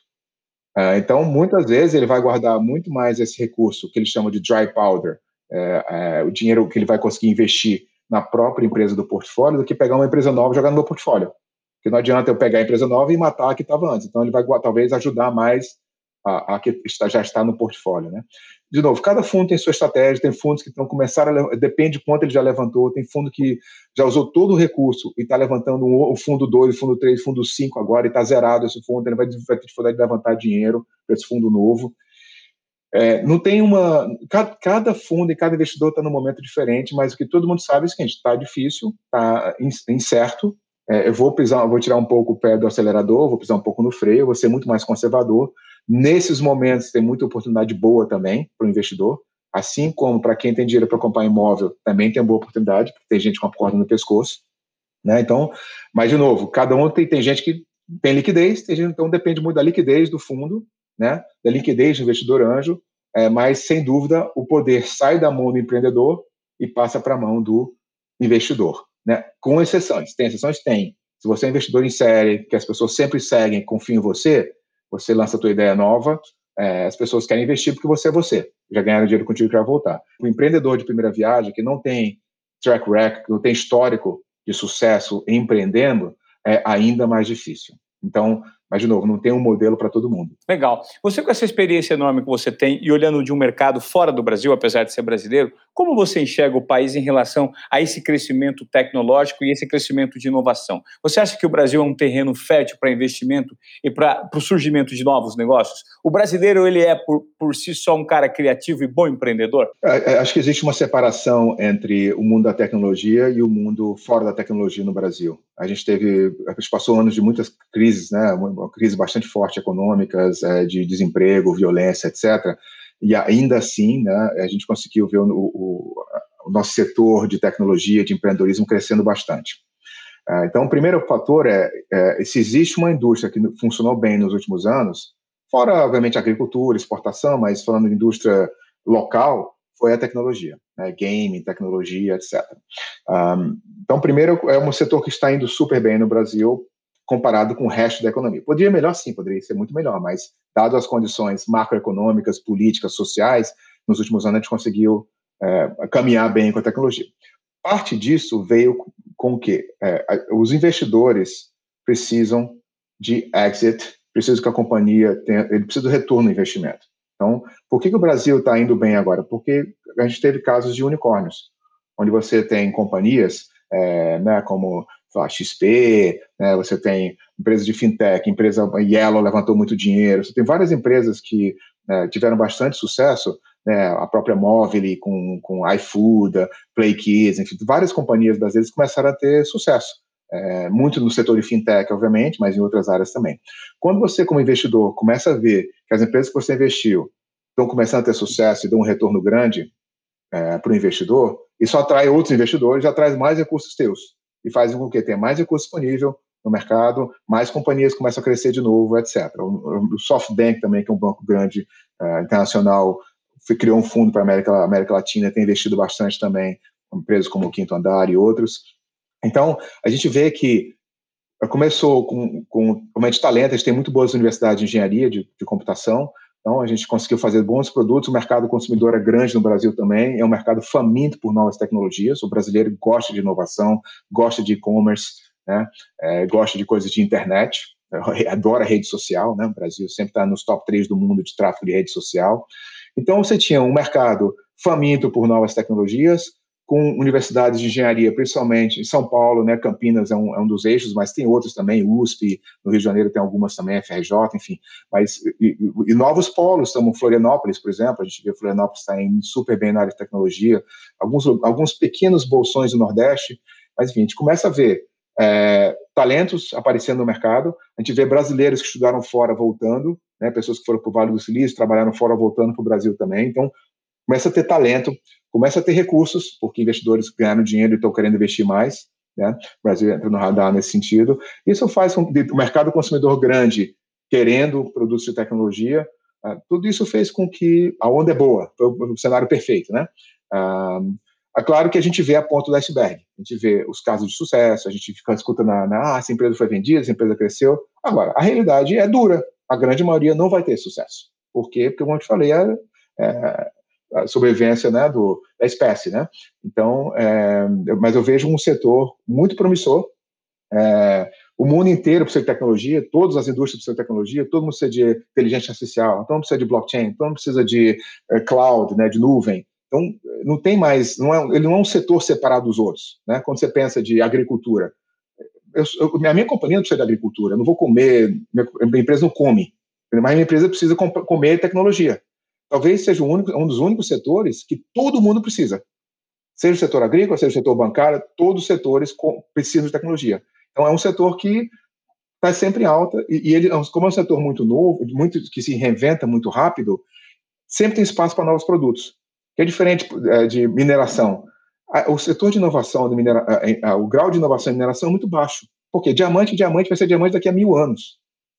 [0.77, 4.41] É, então, muitas vezes, ele vai guardar muito mais esse recurso, que ele chama de
[4.41, 5.19] dry powder,
[5.51, 9.65] é, é, o dinheiro que ele vai conseguir investir na própria empresa do portfólio, do
[9.65, 11.33] que pegar uma empresa nova e jogar no meu portfólio.
[11.79, 14.07] Porque não adianta eu pegar a empresa nova e matar a que estava antes.
[14.07, 15.77] Então, ele vai talvez ajudar mais
[16.27, 18.11] a, a que está, já está no portfólio.
[18.11, 18.23] Né?
[18.71, 22.05] De novo, cada fundo tem sua estratégia, tem fundos que estão começando, a, depende de
[22.05, 23.59] quanto ele já levantou, tem fundo que
[23.97, 27.21] já usou todo o recurso e está levantando um, o fundo 2, o fundo 3,
[27.21, 30.03] o fundo 5 agora, e está zerado esse fundo, ele vai, vai ter dificuldade de
[30.03, 31.95] levantar dinheiro para esse fundo novo.
[32.95, 34.09] É, não tem uma.
[34.31, 37.61] Cada, cada, fundo e cada investidor está num momento diferente, mas o que todo mundo
[37.61, 39.55] sabe é o seguinte: está difícil, está
[39.89, 40.57] incerto.
[40.89, 43.63] É, eu vou pisar, vou tirar um pouco o pé do acelerador, vou pisar um
[43.63, 45.53] pouco no freio, vou ser muito mais conservador.
[45.89, 49.21] Nesses momentos tem muita oportunidade boa também para o investidor,
[49.53, 53.21] assim como para quem tem dinheiro para comprar imóvel também tem boa oportunidade, porque tem
[53.21, 54.41] gente com a corda no pescoço,
[55.05, 55.21] né?
[55.21, 55.51] Então,
[55.93, 57.65] mas de novo, cada um tem, tem gente que
[58.01, 60.65] tem liquidez, tem gente, então depende muito da liquidez do fundo,
[60.99, 61.23] né?
[61.45, 62.81] Da liquidez do investidor anjo,
[63.15, 66.23] é, mas sem dúvida o poder sai da mão do empreendedor
[66.61, 67.75] e passa para a mão do
[68.21, 69.25] investidor, né?
[69.41, 70.97] Com exceções, tem exceções, tem.
[71.19, 74.53] Se você é investidor em série, que as pessoas sempre seguem, confiam em você,
[74.91, 76.21] você lança a tua ideia nova,
[76.59, 78.51] é, as pessoas querem investir porque você é você.
[78.71, 80.01] Já ganharam dinheiro contigo que vai voltar.
[80.21, 82.19] O empreendedor de primeira viagem, que não tem
[82.63, 87.75] track record, não tem histórico de sucesso empreendendo, é ainda mais difícil.
[88.03, 90.31] Então, mas, de novo, não tem um modelo para todo mundo.
[90.49, 90.83] Legal.
[91.03, 94.23] Você, com essa experiência enorme que você tem e olhando de um mercado fora do
[94.23, 98.65] Brasil, apesar de ser brasileiro, como você enxerga o país em relação a esse crescimento
[98.65, 100.83] tecnológico e esse crescimento de inovação?
[101.03, 104.95] Você acha que o Brasil é um terreno fértil para investimento e para o surgimento
[104.95, 105.85] de novos negócios?
[106.03, 109.69] O brasileiro, ele é, por, por si só, um cara criativo e bom empreendedor?
[109.85, 113.97] É, é, acho que existe uma separação entre o mundo da tecnologia e o mundo
[113.97, 115.39] fora da tecnologia no Brasil.
[115.59, 118.35] A gente teve, a gente passou anos de muitas crises, né?
[118.57, 122.57] Uma crise bastante forte econômicas, é, de desemprego, violência, etc.
[123.01, 125.95] E ainda assim, né, a gente conseguiu ver o, o,
[126.47, 129.57] o nosso setor de tecnologia, de empreendedorismo crescendo bastante.
[130.29, 134.33] É, então, o primeiro fator é, é, se existe uma indústria que funcionou bem nos
[134.33, 135.15] últimos anos,
[135.51, 138.51] fora, obviamente, agricultura, exportação, mas falando de indústria
[138.85, 140.91] local, foi a tecnologia, né?
[140.93, 142.43] game, tecnologia, etc.
[143.09, 146.67] Um, então, primeiro, é um setor que está indo super bem no Brasil,
[147.07, 148.43] comparado com o resto da economia.
[148.43, 153.53] Poderia melhor, sim, poderia ser muito melhor, mas, dado as condições macroeconômicas, políticas, sociais,
[153.87, 155.09] nos últimos anos a gente conseguiu
[155.41, 157.07] é, caminhar bem com a tecnologia.
[157.63, 158.77] Parte disso veio
[159.17, 159.67] com o quê?
[159.83, 161.51] É, os investidores
[161.85, 162.57] precisam
[162.99, 166.87] de exit, precisam que a companhia tenha, ele precisa do retorno do investimento.
[167.15, 169.23] Então, por que, que o Brasil está indo bem agora?
[169.23, 169.65] Porque
[169.99, 171.51] a gente teve casos de unicórnios,
[171.99, 174.87] onde você tem companhias é, né, como
[175.21, 180.45] a XP, né, você tem empresas de fintech, empresa Yellow levantou muito dinheiro, você tem
[180.45, 181.55] várias empresas que
[181.89, 187.93] né, tiveram bastante sucesso, né, a própria Mobile com, com iFood, Play Kids, enfim, várias
[187.93, 189.95] companhias brasileiras começaram a ter sucesso.
[190.33, 193.39] É, muito no setor de fintech, obviamente, mas em outras áreas também.
[193.79, 197.09] Quando você, como investidor, começa a ver que as empresas que você investiu
[197.51, 199.71] estão começando a ter sucesso e dão um retorno grande
[200.33, 204.16] é, para o investidor, isso atrai outros investidores e atrai mais recursos teus
[204.47, 208.53] e faz com que tenha mais recurso disponível no mercado, mais companhias começam a crescer
[208.53, 209.35] de novo, etc.
[209.41, 211.67] O, SoftBank também, que é um banco grande
[212.01, 213.01] uh, internacional,
[213.59, 216.59] criou um fundo para a América, América Latina, tem investido bastante também,
[216.95, 218.61] empresas como o Quinto Andar e outros.
[219.25, 220.77] Então, a gente vê que
[221.51, 225.45] começou com, com realmente talento, a gente tem muito boas universidades de engenharia, de, de
[225.45, 226.11] computação,
[226.47, 228.09] então, a gente conseguiu fazer bons produtos.
[228.09, 230.21] O mercado consumidor é grande no Brasil também.
[230.21, 232.23] É um mercado faminto por novas tecnologias.
[232.23, 233.81] O brasileiro gosta de inovação,
[234.13, 235.09] gosta de e-commerce,
[235.45, 235.67] né?
[236.01, 237.63] É, gosta de coisas de internet,
[238.31, 239.35] adora rede social.
[239.35, 239.47] Né?
[239.47, 242.47] O Brasil sempre está nos top 3 do mundo de tráfego de rede social.
[242.97, 244.33] Então, você tinha um mercado
[244.63, 246.27] faminto por novas tecnologias,
[246.67, 250.65] com universidades de engenharia, principalmente em São Paulo, né, Campinas é um, é um, dos
[250.65, 254.59] eixos, mas tem outros também, USP, no Rio de Janeiro tem algumas também, FRJ, enfim,
[254.91, 259.25] mas e, e novos polos, como Florianópolis, por exemplo, a gente vê Florianópolis está indo
[259.25, 260.63] super bem na área de tecnologia,
[260.99, 263.41] alguns, alguns pequenos bolsões do Nordeste,
[263.79, 264.83] mas enfim, a gente começa a ver
[265.21, 270.59] é, talentos aparecendo no mercado, a gente vê brasileiros que estudaram fora voltando, né, pessoas
[270.59, 273.29] que foram para o Vale do Silício, trabalharam fora voltando para o Brasil também.
[273.29, 273.51] Então,
[274.07, 274.93] começa a ter talento,
[275.31, 278.87] começa a ter recursos, porque investidores ganharam dinheiro e estão querendo investir mais.
[279.17, 279.31] Né?
[279.31, 281.19] O Brasil entra no radar nesse sentido.
[281.47, 283.75] Isso faz com que o mercado consumidor grande
[284.11, 285.87] querendo produtos de tecnologia,
[286.25, 289.89] uh, tudo isso fez com que a onda é boa, foi o cenário perfeito, né?
[290.33, 290.95] Uh,
[291.37, 294.09] é claro que a gente vê a ponta do iceberg, a gente vê os casos
[294.09, 297.15] de sucesso, a gente fica escutando, na, na, ah, essa empresa foi vendida, essa empresa
[297.15, 297.59] cresceu.
[297.83, 301.11] Agora, a realidade é dura, a grande maioria não vai ter sucesso.
[301.33, 301.69] Por quê?
[301.69, 302.57] Porque, como eu te falei, é,
[302.99, 303.51] é
[303.97, 305.91] a sobrevivência né, do, da espécie.
[305.91, 306.07] Né?
[306.45, 307.49] Então, é,
[307.81, 309.89] mas eu vejo um setor muito promissor.
[310.53, 314.51] É, o mundo inteiro precisa de tecnologia, todas as indústrias precisam de tecnologia, todo mundo
[314.51, 317.77] precisa de inteligência artificial, todo mundo precisa de blockchain, todo mundo precisa de
[318.11, 319.47] é, cloud, né, de nuvem.
[319.67, 319.93] Então,
[320.25, 323.01] não tem mais, não é, ele não é um setor separado dos outros.
[323.07, 323.21] Né?
[323.21, 324.73] Quando você pensa de agricultura,
[325.55, 328.83] eu, eu, a minha companhia não precisa de agricultura, eu não vou comer, minha, minha
[328.83, 329.53] empresa não come,
[329.93, 332.01] mas minha empresa precisa comer tecnologia
[332.49, 335.63] talvez seja único, um dos únicos setores que todo mundo precisa.
[336.35, 338.95] Seja o setor agrícola, seja o setor bancário, todos os setores
[339.33, 340.23] precisam de tecnologia.
[340.53, 341.49] Então, é um setor que
[342.17, 345.43] está sempre em alta, e, e, ele, como é um setor muito novo, muito que
[345.43, 346.81] se reinventa muito rápido,
[347.47, 348.95] sempre tem espaço para novos produtos.
[349.35, 351.25] Que é diferente é, de mineração.
[351.89, 353.25] O setor de inovação, minera,
[353.77, 355.47] o grau de inovação em mineração é muito baixo.
[355.73, 357.99] Porque diamante, diamante vai ser diamante daqui a mil anos.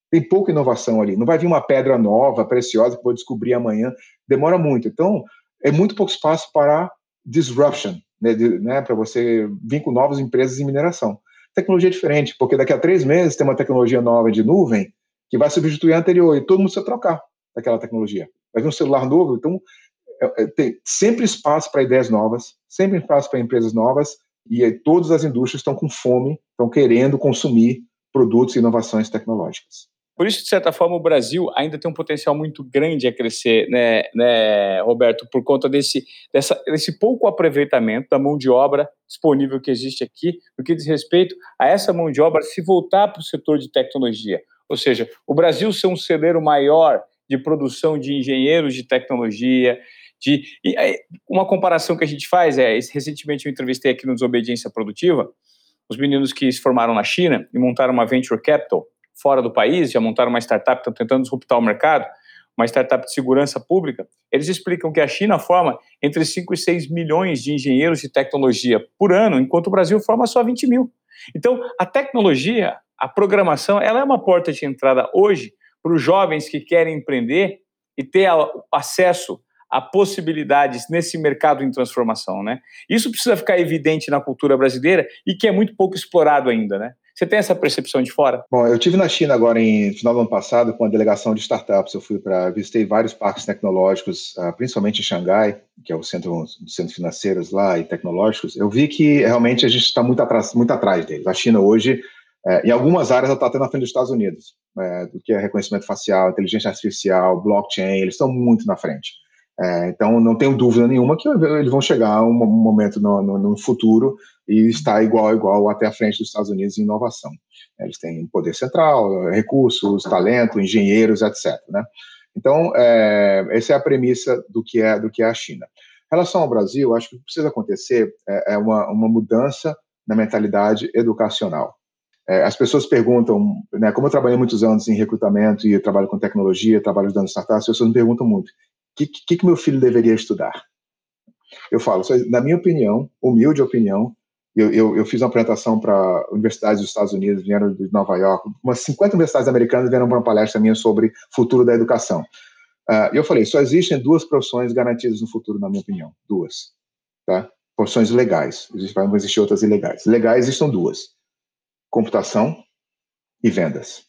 [0.09, 1.17] Tem pouca inovação ali.
[1.17, 3.91] Não vai vir uma pedra nova, preciosa, que vou descobrir amanhã.
[4.27, 4.87] Demora muito.
[4.87, 5.23] Então,
[5.63, 6.91] é muito pouco espaço para
[7.25, 11.19] disruption, né, né, para você vir com novas empresas em mineração.
[11.53, 14.93] Tecnologia é diferente, porque daqui a três meses tem uma tecnologia nova de nuvem
[15.29, 17.21] que vai substituir a anterior e todo mundo precisa trocar
[17.55, 18.29] daquela tecnologia.
[18.53, 19.59] Vai vir um celular novo, então
[20.21, 24.17] é, é, tem sempre espaço para ideias novas, sempre espaço para empresas novas
[24.49, 27.81] e todas as indústrias estão com fome, estão querendo consumir
[28.13, 29.89] produtos e inovações tecnológicas.
[30.17, 33.69] Por isso, de certa forma, o Brasil ainda tem um potencial muito grande a crescer,
[33.69, 36.03] né, né Roberto, por conta desse,
[36.33, 40.87] dessa, desse pouco aproveitamento da mão de obra disponível que existe aqui, no que diz
[40.87, 44.41] respeito a essa mão de obra se voltar para o setor de tecnologia.
[44.67, 46.99] Ou seja, o Brasil ser um celeiro maior
[47.29, 49.79] de produção de engenheiros de tecnologia,
[50.19, 50.75] de e,
[51.29, 55.29] uma comparação que a gente faz é, recentemente eu entrevistei aqui no Desobediência Produtiva,
[55.87, 58.87] os meninos que se formaram na China e montaram uma venture capital
[59.21, 62.05] fora do país, já montaram uma startup, estão tentando disruptar o mercado,
[62.57, 66.89] uma startup de segurança pública, eles explicam que a China forma entre 5 e 6
[66.89, 70.91] milhões de engenheiros de tecnologia por ano, enquanto o Brasil forma só 20 mil.
[71.35, 75.53] Então, a tecnologia, a programação, ela é uma porta de entrada hoje
[75.83, 77.59] para os jovens que querem empreender
[77.95, 78.27] e ter
[78.73, 82.59] acesso a possibilidades nesse mercado em transformação, né?
[82.89, 86.93] Isso precisa ficar evidente na cultura brasileira e que é muito pouco explorado ainda, né?
[87.17, 88.45] Você tem essa percepção de fora?
[88.51, 91.41] Bom, eu tive na China agora em final do ano passado com a delegação de
[91.41, 91.95] startups.
[91.95, 96.45] Eu fui para visitei vários parques tecnológicos, ah, principalmente em Xangai, que é o centro
[96.61, 98.55] dos centros financeiros lá e tecnológicos.
[98.55, 101.25] Eu vi que realmente a gente está muito atrás, muito atrás deles.
[101.25, 101.99] A China hoje,
[102.45, 105.33] é, em algumas áreas, ela está até na frente dos Estados Unidos, é, do que
[105.33, 107.99] é reconhecimento facial, inteligência artificial, blockchain.
[107.99, 109.13] Eles estão muito na frente.
[109.59, 113.57] É, então, não tenho dúvida nenhuma que eles vão chegar um, momento no, no, no,
[113.57, 114.15] futuro
[114.47, 117.31] e estar igual igual até a frente dos Estados Unidos em inovação.
[117.79, 121.59] Eles têm poder central, recursos, talento, engenheiros, etc.
[121.69, 121.83] Né?
[122.35, 125.65] Então, é, essa é a premissa do que é do que é a China.
[125.65, 129.75] Em relação ao Brasil, acho que o que precisa acontecer é, é uma, uma mudança
[130.07, 131.75] na mentalidade educacional.
[132.29, 136.19] É, as pessoas perguntam, né, como eu trabalhei muitos anos em recrutamento e trabalho com
[136.19, 138.51] tecnologia, trabalho ajudando startups, as pessoas me perguntam muito,
[139.05, 140.63] que, que, que meu filho deveria estudar?
[141.71, 144.15] Eu falo, na minha opinião, humilde opinião,
[144.55, 148.49] eu, eu, eu fiz uma apresentação para universidades dos Estados Unidos, vieram de Nova York,
[148.63, 152.21] umas 50 universidades americanas vieram para uma palestra minha sobre futuro da educação.
[152.89, 156.71] Uh, eu falei, só existem duas profissões garantidas no futuro, na minha opinião, duas,
[157.25, 157.49] tá?
[157.75, 160.05] Profissões legais, vão existir outras ilegais.
[160.05, 161.09] Legais existem duas,
[161.91, 162.57] computação
[163.43, 164.05] e vendas.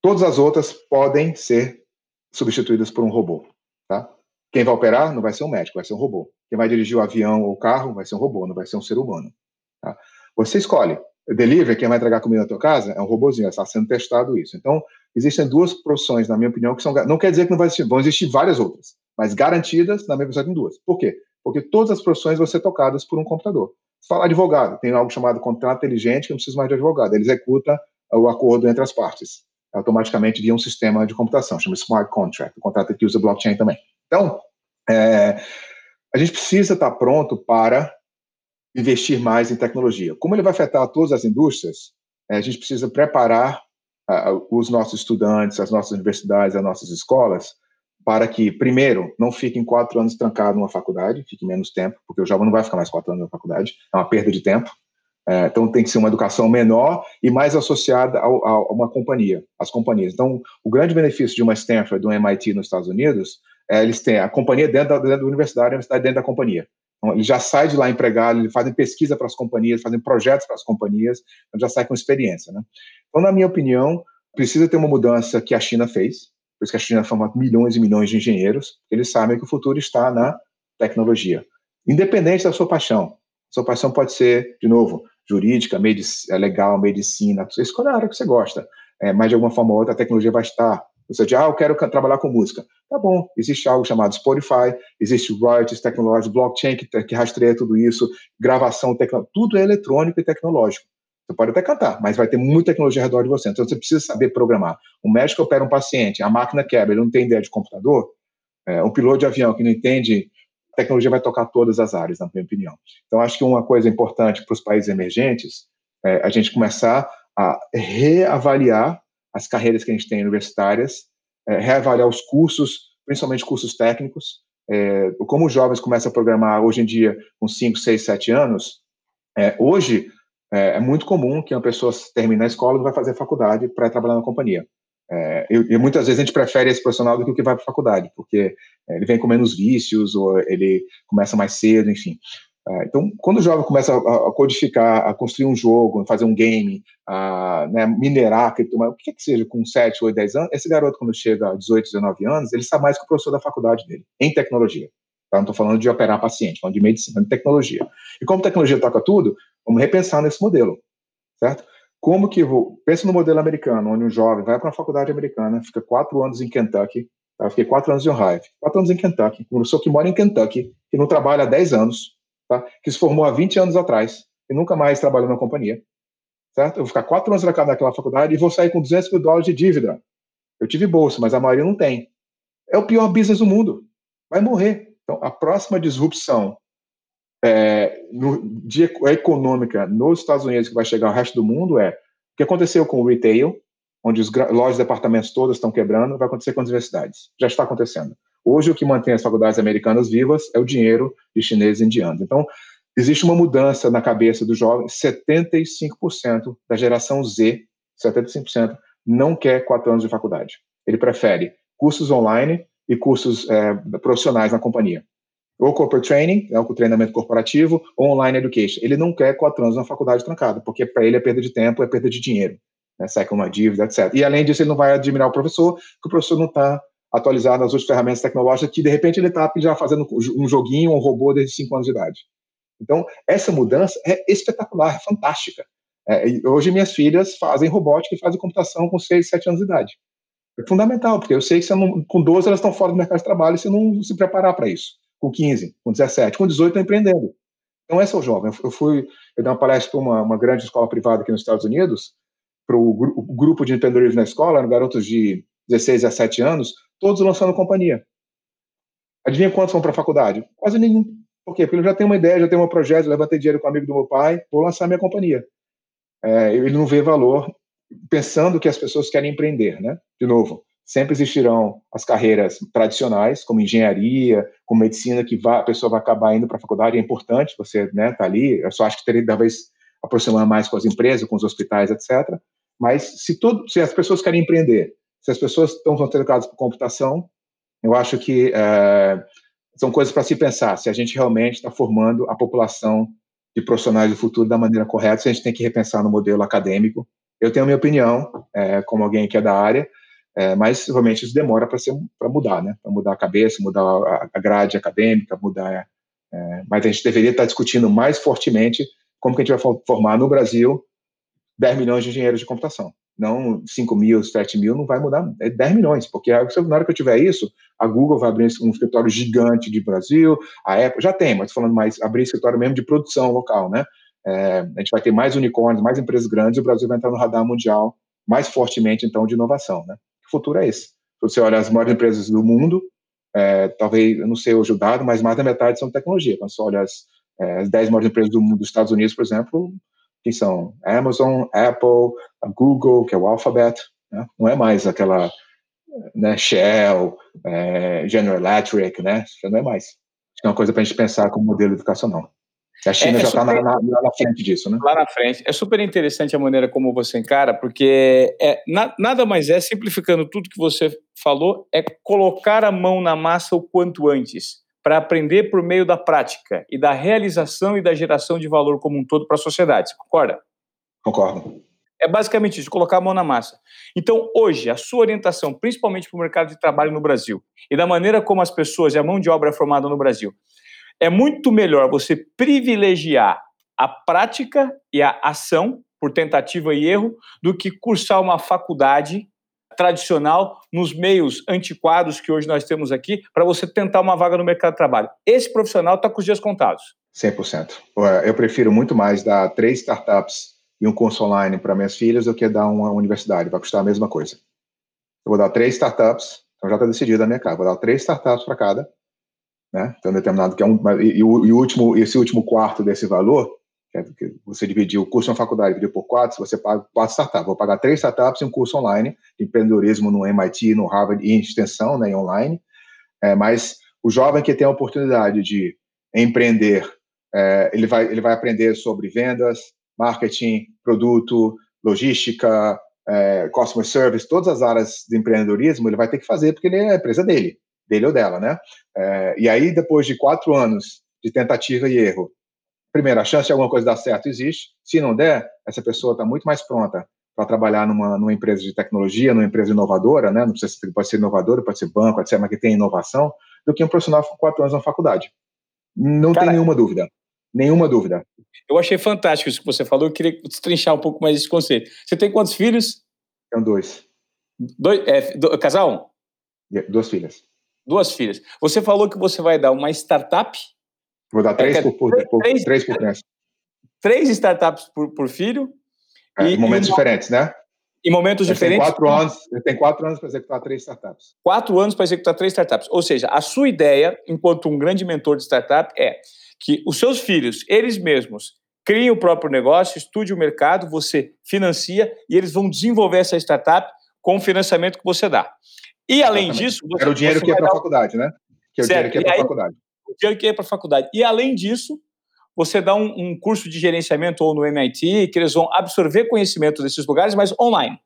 [0.00, 1.82] Todas as outras podem ser
[2.32, 3.44] substituídas por um robô.
[3.90, 4.08] Tá?
[4.52, 6.30] Quem vai operar não vai ser um médico, vai ser um robô.
[6.48, 8.76] Quem vai dirigir o avião ou o carro vai ser um robô, não vai ser
[8.76, 9.32] um ser humano.
[9.82, 9.98] Tá?
[10.36, 10.96] Você escolhe.
[11.26, 14.56] Delivery, quem vai entregar comida na tua casa, é um robôzinho, está sendo testado isso.
[14.56, 14.80] Então,
[15.14, 16.92] existem duas profissões, na minha opinião, que são.
[17.04, 20.26] Não quer dizer que não vai existir, vão existir várias outras, mas garantidas, na minha
[20.26, 20.78] opinião, tem duas.
[20.86, 21.16] Por quê?
[21.42, 23.72] Porque todas as profissões vão ser tocadas por um computador.
[24.00, 27.24] Se falar advogado, tem algo chamado contrato inteligente, que não precisa mais de advogado, ele
[27.24, 27.76] executa
[28.12, 32.60] o acordo entre as partes automaticamente via um sistema de computação, chama Smart Contract, o
[32.60, 33.78] contrato que usa blockchain também.
[34.06, 34.40] Então,
[34.88, 35.40] é,
[36.14, 37.92] a gente precisa estar pronto para
[38.76, 40.14] investir mais em tecnologia.
[40.18, 41.92] Como ele vai afetar todas as indústrias,
[42.30, 43.62] é, a gente precisa preparar
[44.10, 47.54] uh, os nossos estudantes, as nossas universidades, as nossas escolas,
[48.04, 52.26] para que, primeiro, não fiquem quatro anos trancados numa faculdade, fique menos tempo, porque o
[52.26, 54.70] jovem não vai ficar mais quatro anos na faculdade, é uma perda de tempo.
[55.28, 59.44] É, então, tem que ser uma educação menor e mais associada ao, a uma companhia,
[59.58, 60.14] as companhias.
[60.14, 63.38] Então, o grande benefício de uma Stanford, de um MIT nos Estados Unidos,
[63.70, 66.66] é eles têm a companhia dentro da, dentro da universidade, a universidade dentro da companhia.
[66.98, 70.46] Então, ele já sai de lá empregado, eles fazem pesquisa para as companhias, fazem projetos
[70.46, 72.52] para as companhias, então já sai com experiência.
[72.52, 72.62] Né?
[73.08, 74.04] Então, na minha opinião,
[74.34, 76.28] precisa ter uma mudança que a China fez,
[76.58, 79.48] por isso que a China forma milhões e milhões de engenheiros, eles sabem que o
[79.48, 80.38] futuro está na
[80.78, 81.44] tecnologia.
[81.88, 83.16] Independente da sua paixão.
[83.50, 88.08] Sua paixão pode ser, de novo, jurídica, medic é legal, medicina, você escolhe a área
[88.08, 88.66] que você gosta,
[89.00, 90.82] é, mas de alguma forma ou outra a tecnologia vai estar.
[91.08, 92.64] Você diz, ah, eu quero trabalhar com música.
[92.88, 98.08] Tá bom, existe algo chamado Spotify, existe royalties tecnológicos, blockchain que, que rastreia tudo isso,
[98.38, 100.86] gravação, tecnológica, tudo é eletrônico e tecnológico.
[101.30, 103.48] Você pode até cantar, mas vai ter muita tecnologia ao redor de você.
[103.48, 104.76] Então você precisa saber programar.
[105.02, 108.08] O médico opera um paciente, a máquina quebra, ele não tem ideia de computador.
[108.66, 110.28] É, um piloto de avião que não entende,
[110.82, 112.74] tecnologia vai tocar todas as áreas, na minha opinião.
[113.06, 115.66] Então acho que uma coisa importante para os países emergentes
[116.04, 119.00] é a gente começar a reavaliar
[119.34, 121.04] as carreiras que a gente tem universitárias,
[121.48, 124.40] é, reavaliar os cursos, principalmente cursos técnicos.
[124.70, 128.80] É, como os jovens começam a programar hoje em dia com 5, 6, 7 anos,
[129.36, 130.08] é, hoje
[130.52, 133.90] é, é, muito comum que uma pessoa termine a escola e vai fazer faculdade para
[133.90, 134.66] trabalhar na companhia.
[135.12, 137.54] É, e, e, muitas vezes a gente prefere esse profissional do que o que vai
[137.54, 138.54] para a faculdade, porque
[138.88, 142.16] é, ele vem com menos vícios, ou ele começa mais cedo, enfim.
[142.68, 146.34] É, então, quando o jovem começa a, a, codificar, a construir um jogo, fazer um
[146.34, 150.98] game, a né, minerar, o que, que seja, com 7, 8, 10 anos, esse garoto,
[150.98, 154.04] quando chega a 18, 19 anos, ele sabe mais que o professor da faculdade dele,
[154.20, 154.88] em tecnologia.
[155.30, 155.38] Tá?
[155.38, 157.86] Não estou falando de operar paciente, falando de medicina, de tecnologia.
[158.22, 159.34] E como tecnologia toca tudo,
[159.66, 160.78] vamos repensar nesse modelo,
[161.38, 161.64] certo?
[162.00, 162.80] Como que vou...
[162.84, 166.40] Pensa no modelo americano, onde um jovem vai para uma faculdade americana, fica quatro anos
[166.40, 167.08] em Kentucky,
[167.38, 167.50] tá?
[167.50, 170.72] fiquei quatro anos em Ohio, quatro anos em Kentucky, uma pessoa que mora em Kentucky,
[170.90, 172.16] que não trabalha há 10 anos,
[172.48, 172.64] tá?
[172.82, 175.82] que se formou há 20 anos atrás, e nunca mais trabalhou na companhia,
[176.54, 176.78] certo?
[176.78, 179.54] Eu vou ficar quatro anos naquela faculdade e vou sair com 200 mil dólares de
[179.54, 180.02] dívida.
[180.60, 182.08] Eu tive bolsa, mas a maioria não tem.
[182.68, 183.84] É o pior business do mundo.
[184.28, 184.94] Vai morrer.
[185.02, 186.56] Então, a próxima disrupção
[187.44, 191.90] é, no, de, econômica nos Estados Unidos que vai chegar ao resto do mundo é
[191.90, 193.56] o que aconteceu com o retail,
[194.04, 197.30] onde as lojas de departamentos todas estão quebrando, vai acontecer com as universidades.
[197.40, 198.14] Já está acontecendo.
[198.44, 202.22] Hoje, o que mantém as faculdades americanas vivas é o dinheiro de chineses e indianos.
[202.22, 202.46] Então,
[202.96, 204.98] existe uma mudança na cabeça dos jovens.
[204.98, 207.60] 75% da geração Z,
[208.02, 208.76] 75%,
[209.06, 210.58] não quer quatro anos de faculdade.
[210.86, 215.04] Ele prefere cursos online e cursos é, profissionais na companhia.
[215.60, 218.80] Ou corporate training, é o treinamento corporativo, ou online education.
[218.82, 221.82] Ele não quer quatro anos na faculdade trancada, porque para ele é perda de tempo,
[221.82, 222.56] é perda de dinheiro.
[222.98, 224.10] Né, sai com uma dívida, etc.
[224.14, 226.80] E além disso, ele não vai admirar o professor, porque o professor não está
[227.12, 230.98] atualizado nas outras ferramentas tecnológicas, que de repente ele está já fazendo um joguinho, um
[230.98, 232.20] robô desde cinco anos de idade.
[232.80, 235.64] Então, essa mudança é espetacular, é fantástica.
[236.08, 239.92] É, hoje, minhas filhas fazem robótica e fazem computação com 6, 7 anos de idade.
[240.58, 243.24] É fundamental, porque eu sei que não, com 12 elas estão fora do mercado de
[243.24, 244.92] trabalho se não se preparar para isso.
[245.20, 247.34] Com 15, com 17, com 18 estão empreendendo.
[247.84, 248.52] Então, esse é o jovem.
[248.62, 249.06] Eu fui,
[249.36, 252.14] eu dei uma palestra para uma, uma grande escola privada aqui nos Estados Unidos,
[252.66, 257.52] para o grupo de empreendedorismo na escola, eram garotos de 16, 17 anos, todos lançando
[257.52, 258.06] companhia.
[259.26, 260.48] Adivinha quantos vão para a faculdade?
[260.54, 261.04] Quase nenhum.
[261.44, 261.66] Por quê?
[261.66, 263.86] Porque ele já tem uma ideia, já tem um projeto, levantei dinheiro com um amigo
[263.86, 265.44] do meu pai, vou lançar minha companhia.
[266.22, 267.52] É, ele não vê valor
[268.08, 269.98] pensando que as pessoas querem empreender, né?
[270.20, 275.88] De novo, sempre existirão as carreiras tradicionais, como engenharia, como medicina, que vai, a pessoa
[275.88, 278.98] vai acabar indo para a faculdade, é importante você né, tá ali, eu só acho
[278.98, 279.70] que teria talvez
[280.02, 282.36] aproximar mais com as empresas, com os hospitais, etc.
[282.76, 287.30] Mas se, todo, se as pessoas querem empreender, se as pessoas estão interessadas por computação,
[287.84, 289.24] eu acho que é,
[289.76, 293.06] são coisas para se pensar, se a gente realmente está formando a população
[293.54, 296.42] de profissionais do futuro da maneira correta, se a gente tem que repensar no modelo
[296.42, 297.06] acadêmico,
[297.40, 299.88] eu tenho a minha opinião, é, como alguém que é da área,
[300.40, 302.74] é, mas realmente isso demora para mudar, né?
[302.82, 305.86] Para mudar a cabeça, mudar a, a grade acadêmica, mudar.
[306.32, 308.86] É, mas a gente deveria estar discutindo mais fortemente
[309.20, 310.82] como que a gente vai formar no Brasil
[311.58, 312.90] 10 milhões de engenheiros de computação.
[313.18, 316.90] Não 5 mil, 7 mil, não vai mudar, é 10 milhões, porque na hora que
[316.90, 321.12] eu tiver isso, a Google vai abrir um escritório gigante de Brasil, a Apple já
[321.12, 323.84] tem, mas falando mais, abrir escritório mesmo de produção local, né?
[324.26, 327.10] É, a gente vai ter mais unicórnios, mais empresas grandes, e o Brasil vai entrar
[327.10, 327.94] no radar mundial
[328.26, 329.84] mais fortemente, então, de inovação.
[329.86, 329.96] Né?
[330.30, 330.88] Futuro é esse.
[330.88, 332.82] Se você olha as maiores empresas do mundo,
[333.34, 336.36] é, talvez, eu não sei hoje o dado, mas mais da metade são tecnologia.
[336.38, 337.04] Quando você olha as,
[337.40, 339.72] é, as 10 maiores empresas do mundo, dos Estados Unidos, por exemplo,
[340.22, 342.12] que são Amazon, Apple,
[342.42, 344.26] a Google, que é o Alphabet, né?
[344.38, 345.30] não é mais aquela
[346.14, 349.24] né, Shell, é, General Electric, né?
[349.42, 349.84] Já não é mais.
[349.84, 352.32] Acho que é uma coisa para a gente pensar como modelo educacional.
[352.86, 354.78] A China é, é já está na, na, na, frente disso, né?
[354.82, 355.42] Lá na frente.
[355.46, 360.28] É super interessante a maneira como você encara, porque é, na, nada mais é, simplificando
[360.28, 360.90] tudo que você
[361.22, 365.96] falou, é colocar a mão na massa o quanto antes, para aprender por meio da
[365.96, 369.90] prática e da realização e da geração de valor como um todo para a sociedade.
[369.90, 370.38] Você concorda?
[371.02, 371.62] Concordo.
[372.02, 373.58] É basicamente isso, colocar a mão na massa.
[373.94, 377.86] Então, hoje, a sua orientação, principalmente para o mercado de trabalho no Brasil, e da
[377.86, 380.32] maneira como as pessoas e a mão de obra é formada no Brasil,
[381.00, 383.42] é muito melhor você privilegiar
[383.76, 389.26] a prática e a ação por tentativa e erro do que cursar uma faculdade
[389.76, 394.44] tradicional nos meios antiquados que hoje nós temos aqui para você tentar uma vaga no
[394.44, 395.08] mercado de trabalho.
[395.24, 396.82] Esse profissional está com os dias contados.
[397.16, 397.72] 100%.
[398.24, 402.34] Eu prefiro muito mais dar três startups e um curso online para minhas filhas do
[402.34, 404.36] que dar uma universidade, vai custar a mesma coisa.
[405.24, 408.02] Eu vou dar três startups, então já está decidido a minha casa, vou dar três
[408.02, 408.88] startups para cada,
[409.72, 409.94] né?
[409.98, 413.50] Então determinado que é um e, o, e o último esse último quarto desse valor,
[413.90, 414.04] que, é,
[414.44, 417.46] você dividir o curso na faculdade dividir por quatro, você paga quatro startups.
[417.46, 421.32] Vou pagar três startups e um curso online de empreendedorismo no MIT, no Harvard e
[421.32, 422.60] em extensão, né, em online.
[423.22, 425.76] É, mas o jovem que tem a oportunidade de
[426.14, 426.88] empreender,
[427.34, 429.60] é, ele vai ele vai aprender sobre vendas,
[429.98, 436.26] marketing, produto, logística, é, customer service, todas as áreas de empreendedorismo, ele vai ter que
[436.26, 437.58] fazer porque ele é a empresa dele,
[437.90, 438.56] dele ou dela, né?
[438.96, 442.30] É, e aí, depois de quatro anos de tentativa e erro,
[442.92, 444.68] primeiro, a chance de alguma coisa dar certo existe.
[444.84, 448.74] Se não der, essa pessoa está muito mais pronta para trabalhar numa, numa empresa de
[448.74, 450.44] tecnologia, numa empresa inovadora, né?
[450.44, 453.32] Não precisa ser, pode ser inovadora, pode ser banco, ser, mas que tem inovação,
[453.66, 455.30] do que um profissional com quatro anos na faculdade.
[455.96, 457.10] Não Cara, tem nenhuma dúvida.
[457.52, 458.24] Nenhuma dúvida.
[458.68, 460.06] Eu achei fantástico isso que você falou.
[460.06, 461.90] Eu queria destrinchar um pouco mais esse conceito.
[462.06, 463.02] Você tem quantos filhos?
[463.50, 464.04] Tenho dois.
[464.78, 466.14] Dois é, do, casal?
[466.88, 467.42] Duas filhas.
[467.86, 468.40] Duas filhas.
[468.60, 470.58] Você falou que você vai dar uma startup.
[471.32, 473.22] Vou dar três, é, por, por, por, três, três por criança.
[474.00, 475.72] Três startups por, por filho.
[476.38, 477.52] É, e, em momentos e diferentes, né?
[478.04, 478.84] Em momentos eu diferentes.
[478.84, 481.34] Tem quatro anos, tem quatro anos para executar três startups.
[481.42, 482.88] Quatro anos para executar três startups.
[482.90, 486.18] Ou seja, a sua ideia, enquanto um grande mentor de startup, é
[486.58, 488.54] que os seus filhos, eles mesmos,
[488.84, 493.90] criem o próprio negócio, estude o mercado, você financia e eles vão desenvolver essa startup
[494.20, 495.52] com o financiamento que você dá.
[496.10, 496.64] E além Exatamente.
[496.64, 496.86] disso.
[496.90, 498.32] Você, Era o dinheiro que ia para a faculdade, né?
[498.74, 499.10] Que é o certo.
[499.10, 499.76] dinheiro que ia para a faculdade.
[500.08, 501.08] O dinheiro que ia para a faculdade.
[501.14, 502.00] E além disso,
[502.56, 506.82] você dá um, um, curso de gerenciamento ou no MIT, que eles vão absorver conhecimento
[506.82, 507.96] desses lugares, mas online.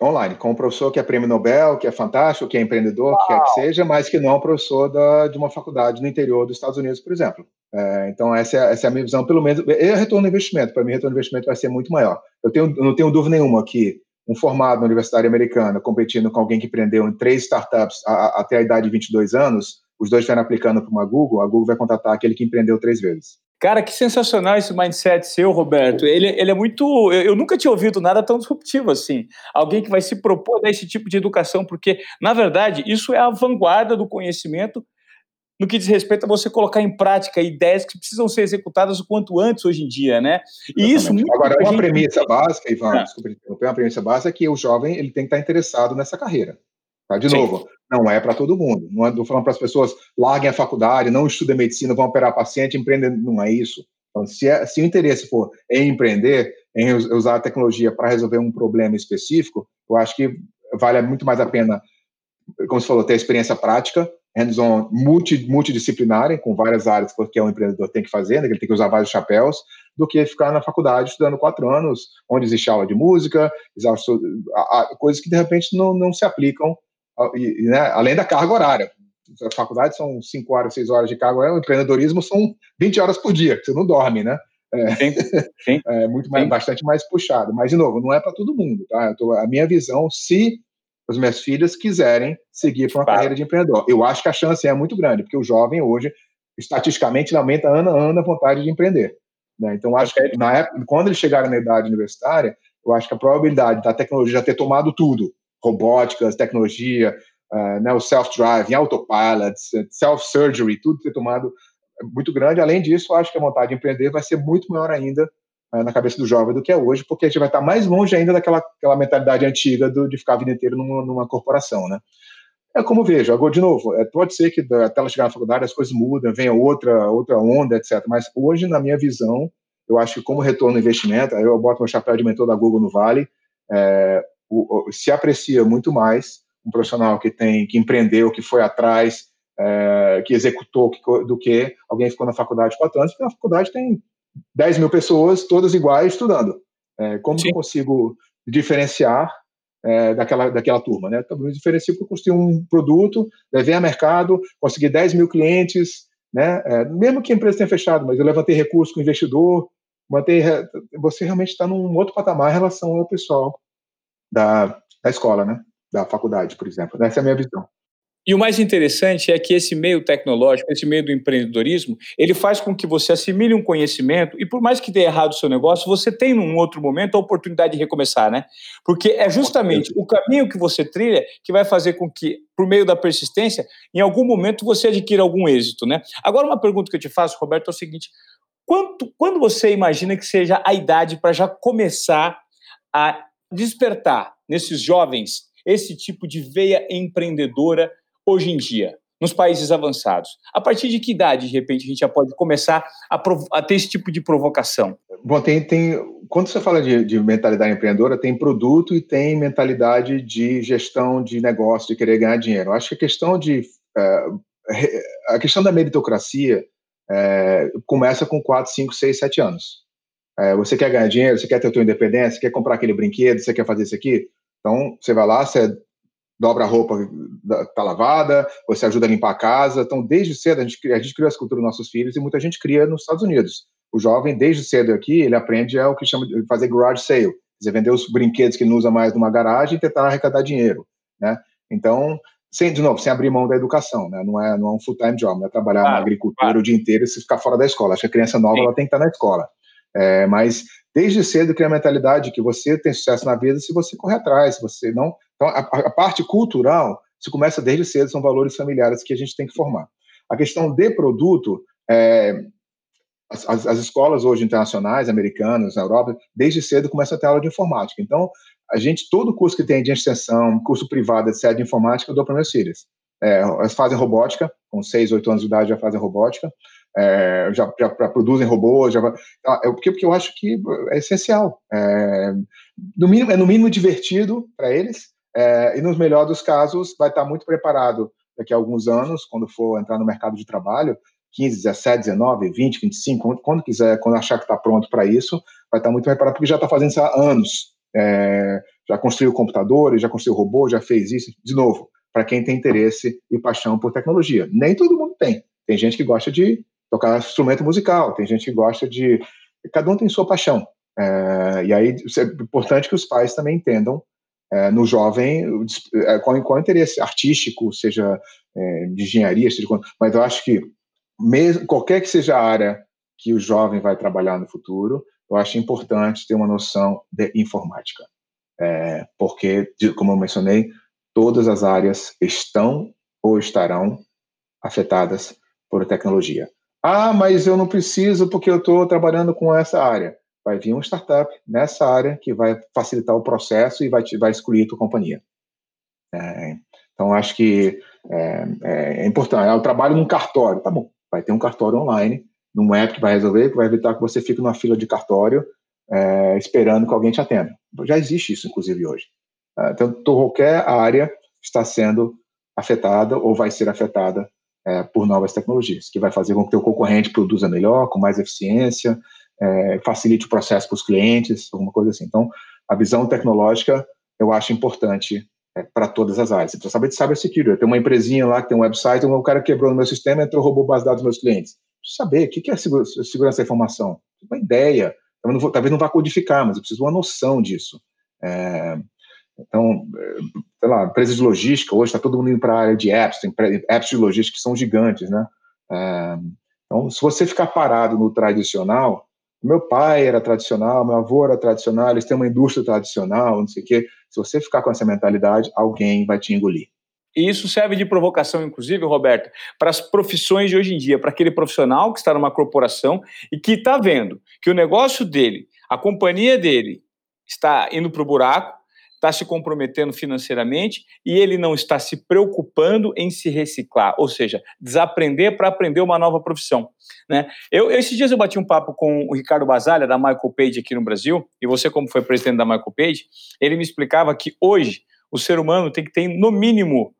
[0.00, 3.18] Online, com um professor que é prêmio Nobel, que é fantástico, que é empreendedor, Uau.
[3.18, 6.08] que quer que seja, mas que não é um professor da, de uma faculdade no
[6.08, 7.46] interior dos Estados Unidos, por exemplo.
[7.74, 9.62] É, então, essa é, essa é, a minha visão, pelo menos.
[9.68, 10.72] É retorno de investimento.
[10.72, 12.20] Para mim, retorno de investimento vai ser muito maior.
[12.42, 16.40] Eu, tenho, eu não tenho dúvida nenhuma que um formado na Universidade Americana competindo com
[16.40, 20.10] alguém que empreendeu em três startups a, a, até a idade de 22 anos, os
[20.10, 23.38] dois estiverem aplicando para uma Google, a Google vai contratar aquele que empreendeu três vezes.
[23.58, 26.04] Cara, que sensacional esse mindset seu, Roberto.
[26.04, 26.84] Ele, ele é muito.
[27.10, 29.26] Eu, eu, nunca tinha ouvido nada tão disruptivo assim.
[29.54, 33.18] Alguém que vai se propor a esse tipo de educação, porque, na verdade, isso é
[33.18, 34.84] a vanguarda do conhecimento
[35.58, 39.06] no que diz respeito a você colocar em prática ideias que precisam ser executadas o
[39.06, 40.40] quanto antes hoje em dia, né?
[40.76, 41.78] E isso Agora, uma gente...
[41.78, 43.02] premissa básica, Ivan, ah.
[43.02, 46.58] desculpa, uma premissa básica é que o jovem ele tem que estar interessado nessa carreira.
[47.08, 47.18] Tá?
[47.18, 47.36] De Sim.
[47.36, 48.88] novo, não é para todo mundo.
[48.90, 52.34] Não estou é, falando para as pessoas larguem a faculdade, não estudem medicina, vão operar
[52.34, 53.16] paciente, empreendem.
[53.16, 53.84] Não é isso.
[54.10, 58.38] Então, se, é, se o interesse for em empreender, em usar a tecnologia para resolver
[58.38, 60.36] um problema específico, eu acho que
[60.78, 61.80] vale muito mais a pena,
[62.68, 67.88] como você falou, ter experiência prática hands-on multi, multidisciplinar, com várias áreas que um empreendedor
[67.88, 69.56] tem que fazer, né, que ele tem que usar vários chapéus,
[69.96, 73.50] do que ficar na faculdade estudando quatro anos, onde existe aula de música,
[74.98, 76.76] coisas que de repente não, não se aplicam,
[77.34, 78.90] e, né, além da carga horária.
[79.42, 83.18] A faculdade são cinco horas, seis horas de carga horária, o empreendedorismo são 20 horas
[83.18, 84.38] por dia, que você não dorme, né?
[84.74, 85.14] É, sim,
[85.60, 86.48] sim, é muito mais, sim.
[86.50, 87.52] bastante mais puxado.
[87.54, 89.14] Mas, de novo, não é para todo mundo, tá?
[89.14, 90.60] Tô, a minha visão, se
[91.08, 93.18] as minhas filhas quiserem seguir para uma claro.
[93.18, 93.84] carreira de empreendedor.
[93.88, 96.12] Eu acho que a chance é muito grande, porque o jovem hoje,
[96.58, 99.16] estatisticamente, aumenta ano a ano a vontade de empreender.
[99.58, 99.74] Né?
[99.74, 103.18] Então, acho que na época, quando eles chegarem na idade universitária, eu acho que a
[103.18, 105.32] probabilidade da tecnologia ter tomado tudo,
[105.62, 107.16] robóticas, tecnologia,
[107.52, 109.54] uh, né, o self-driving, autopilot,
[109.90, 111.52] self-surgery, tudo ter tomado
[112.00, 112.60] é muito grande.
[112.60, 115.28] Além disso, eu acho que a vontade de empreender vai ser muito maior ainda
[115.82, 118.14] na cabeça do jovem do que é hoje, porque a gente vai estar mais longe
[118.14, 121.98] ainda daquela aquela mentalidade antiga do, de ficar a vida inteira numa, numa corporação, né?
[122.76, 125.64] É como vejo, agora, de novo, é, pode ser que até ela chegar na faculdade
[125.64, 128.04] as coisas mudam, venha outra, outra onda, etc.
[128.06, 129.50] Mas hoje, na minha visão,
[129.88, 132.80] Eu acho que como retorno no investimento, eu boto meu chapéu de mentor da Google
[132.80, 133.28] no Vale,
[133.70, 138.62] é, o, o, se aprecia muito mais um profissional que tem, que empreendeu, que foi
[138.62, 139.26] atrás,
[139.58, 143.72] é, que executou, que, do que alguém ficou na faculdade quatro anos, porque na faculdade
[143.72, 144.02] tem
[144.54, 146.60] 10 mil pessoas, todas iguais, estudando.
[146.98, 147.48] É, como Sim.
[147.48, 148.16] eu consigo
[148.46, 149.30] diferenciar
[149.84, 151.22] é, daquela, daquela turma, né?
[151.22, 156.62] Talvez diferencie porque eu construí um produto, levei a mercado, consegui 10 mil clientes, né?
[156.64, 159.68] É, mesmo que a empresa tenha fechado, mas eu levantei recursos com o investidor,
[160.08, 160.42] mantei,
[160.98, 163.60] você realmente está num outro patamar em relação ao pessoal
[164.32, 164.66] da,
[165.02, 165.60] da escola, né?
[165.92, 167.02] Da faculdade, por exemplo.
[167.04, 167.68] Essa é a minha visão.
[168.26, 172.60] E o mais interessante é que esse meio tecnológico, esse meio do empreendedorismo, ele faz
[172.60, 175.86] com que você assimile um conhecimento e por mais que dê errado o seu negócio,
[175.86, 178.44] você tem num outro momento a oportunidade de recomeçar, né?
[178.84, 182.84] Porque é justamente o caminho que você trilha que vai fazer com que, por meio
[182.84, 183.64] da persistência,
[183.94, 186.02] em algum momento você adquira algum êxito, né?
[186.24, 188.10] Agora uma pergunta que eu te faço, Roberto, é o seguinte:
[188.64, 192.36] quanto, quando você imagina que seja a idade para já começar
[192.92, 197.90] a despertar nesses jovens esse tipo de veia empreendedora
[198.26, 200.30] hoje em dia, nos países avançados?
[200.52, 203.22] A partir de que idade, de repente, a gente já pode começar a,
[203.52, 204.98] a ter esse tipo de provocação?
[205.24, 205.98] Bom, tem, tem
[206.28, 211.40] quando você fala de, de, mentalidade empreendedora, tem produto e tem mentalidade de gestão de
[211.40, 212.70] negócio, de querer ganhar dinheiro.
[212.70, 213.62] Eu acho que a questão de
[213.96, 214.40] uh,
[215.28, 216.64] a questão da meritocracia
[217.10, 219.86] uh, começa com 4, 5, 6, 7 anos.
[220.38, 223.38] Uh, você quer ganhar dinheiro, você quer ter a tua independência, quer comprar aquele brinquedo,
[223.38, 224.28] você quer fazer isso aqui,
[224.60, 225.74] então você vai lá, você
[226.38, 226.96] dobra a roupa
[227.74, 229.82] tá lavada, você ajuda a limpar a casa.
[229.82, 232.38] Então, desde cedo, a gente, a gente cria essa cultura dos nossos filhos e muita
[232.40, 233.66] gente cria nos Estados Unidos.
[233.92, 237.32] O jovem, desde cedo aqui, ele aprende é o que chama de fazer garage sale,
[237.62, 240.86] quer vender os brinquedos que não usa mais numa garagem e tentar arrecadar dinheiro,
[241.20, 241.38] né?
[241.70, 242.18] Então,
[242.52, 244.22] sem, de novo, sem abrir mão da educação, né?
[244.24, 247.04] Não é, não é um full-time job, não é trabalhar na agricultura o dia inteiro
[247.04, 247.94] e se ficar fora da escola.
[247.94, 249.48] Acho que a criança nova ela tem que estar na escola.
[249.94, 250.64] É, mas
[250.94, 254.56] desde cedo cria a mentalidade que você tem sucesso na vida se você correr atrás,
[254.56, 255.14] se você não.
[255.36, 259.36] Então, a, a parte cultural se começa desde cedo, são valores familiares que a gente
[259.36, 259.88] tem que formar.
[260.30, 262.42] A questão de produto, é,
[263.30, 267.40] as, as, as, escolas hoje internacionais, americanas, na Europa, desde cedo começam a ter aula
[267.40, 268.02] de informática.
[268.02, 268.30] Então,
[268.70, 272.24] a gente, todo curso que tem de extensão, curso privado, etc., de informática, eu dou
[272.24, 272.86] para meus filhos.
[273.22, 276.50] É, elas fazem robótica, com 6, 8 anos de idade já fazem robótica
[276.96, 280.58] é, já, já, já, produzem robôs, já, é, porque, porque eu acho que
[280.90, 281.60] é essencial.
[281.72, 282.32] É,
[282.96, 287.10] no mínimo, é no mínimo divertido para eles, é, e nos melhores dos casos vai
[287.10, 290.96] estar muito preparado daqui a alguns anos, quando for entrar no mercado de trabalho,
[291.32, 295.78] 15, 17, 19, 20, 25, quando, quiser, quando achar que está pronto para isso, vai
[295.78, 297.74] estar muito preparado, porque já está fazendo isso há anos.
[297.94, 302.56] É, já construiu computadores, já construiu robô, já fez isso, de novo, para quem tem
[302.56, 304.48] interesse e paixão por tecnologia.
[304.50, 305.44] Nem todo mundo tem.
[305.66, 309.20] Tem gente que gosta de tocar instrumento musical, tem gente que gosta de.
[309.72, 310.66] Cada um tem sua paixão.
[310.98, 314.02] É, e aí é importante que os pais também entendam
[314.52, 315.44] é, no jovem
[315.94, 318.20] é, qual, qual interesse artístico, seja
[318.56, 319.68] é, de engenharia, seja
[320.00, 320.62] mas eu acho que
[321.18, 322.84] mesmo qualquer que seja a área
[323.18, 328.04] que o jovem vai trabalhar no futuro, eu acho importante ter uma noção de informática,
[328.60, 330.70] é, porque como eu mencionei,
[331.14, 332.92] todas as áreas estão
[333.22, 333.98] ou estarão
[334.62, 335.36] afetadas
[335.68, 336.48] por tecnologia.
[336.82, 340.16] Ah, mas eu não preciso porque eu estou trabalhando com essa área.
[340.46, 344.30] Vai vir um startup nessa área que vai facilitar o processo e vai, te, vai
[344.30, 345.20] excluir a tua companhia.
[346.14, 346.56] É,
[346.94, 349.48] então, acho que é, é, é importante.
[349.48, 350.62] Eu trabalho num cartório.
[350.62, 352.24] Tá bom, vai ter um cartório online,
[352.54, 355.44] num app que vai resolver, que vai evitar que você fique numa fila de cartório
[355.90, 357.52] é, esperando que alguém te atenda.
[357.84, 359.06] Já existe isso, inclusive, hoje.
[359.58, 361.10] É, então, qualquer área
[361.42, 362.14] está sendo
[362.56, 364.30] afetada ou vai ser afetada
[364.66, 367.98] é, por novas tecnologias, que vai fazer com que o teu concorrente produza melhor, com
[367.98, 368.98] mais eficiência,
[369.40, 372.04] é, facilite o processo para os clientes, alguma coisa assim.
[372.04, 372.28] Então,
[372.68, 373.86] a visão tecnológica
[374.18, 376.52] eu acho importante é, para todas as áreas.
[376.52, 377.50] Você precisa saber de cybersecurity.
[377.50, 380.22] Eu tenho uma empresinha lá que tem um website, o cara quebrou no meu sistema,
[380.22, 381.56] entrou, roubou base de dados dos meus clientes.
[381.80, 384.00] Preciso saber o que é segurança da informação.
[384.30, 384.94] Uma ideia.
[385.24, 387.80] Não vou, talvez não vá codificar, mas eu preciso de uma noção disso.
[388.22, 388.78] É,
[389.38, 390.18] então, eh,
[390.60, 393.20] sei lá, empresas de logística, hoje está todo mundo indo para a área de apps,
[393.20, 393.34] tem
[393.68, 395.26] apps de logística que são gigantes, né?
[395.70, 396.18] É,
[396.64, 399.05] então, se você ficar parado no tradicional,
[399.46, 403.62] meu pai era tradicional, meu avô era tradicional, eles têm uma indústria tradicional, não sei
[403.62, 403.86] o quê.
[404.10, 406.68] Se você ficar com essa mentalidade, alguém vai te engolir.
[407.16, 411.08] E isso serve de provocação, inclusive, Roberto, para as profissões de hoje em dia, para
[411.08, 413.00] aquele profissional que está numa corporação
[413.32, 416.82] e que está vendo que o negócio dele, a companhia dele,
[417.26, 418.56] está indo para o buraco,
[418.96, 424.42] está se comprometendo financeiramente e ele não está se preocupando em se reciclar, ou seja,
[424.60, 426.70] desaprender para aprender uma nova profissão.
[427.08, 427.28] Né?
[427.52, 430.74] Eu, esses dias eu bati um papo com o Ricardo Basalha, da Michael Page aqui
[430.74, 433.04] no Brasil, e você, como foi presidente da Michael Page,
[433.40, 436.94] ele me explicava que hoje o ser humano tem que ter, no mínimo,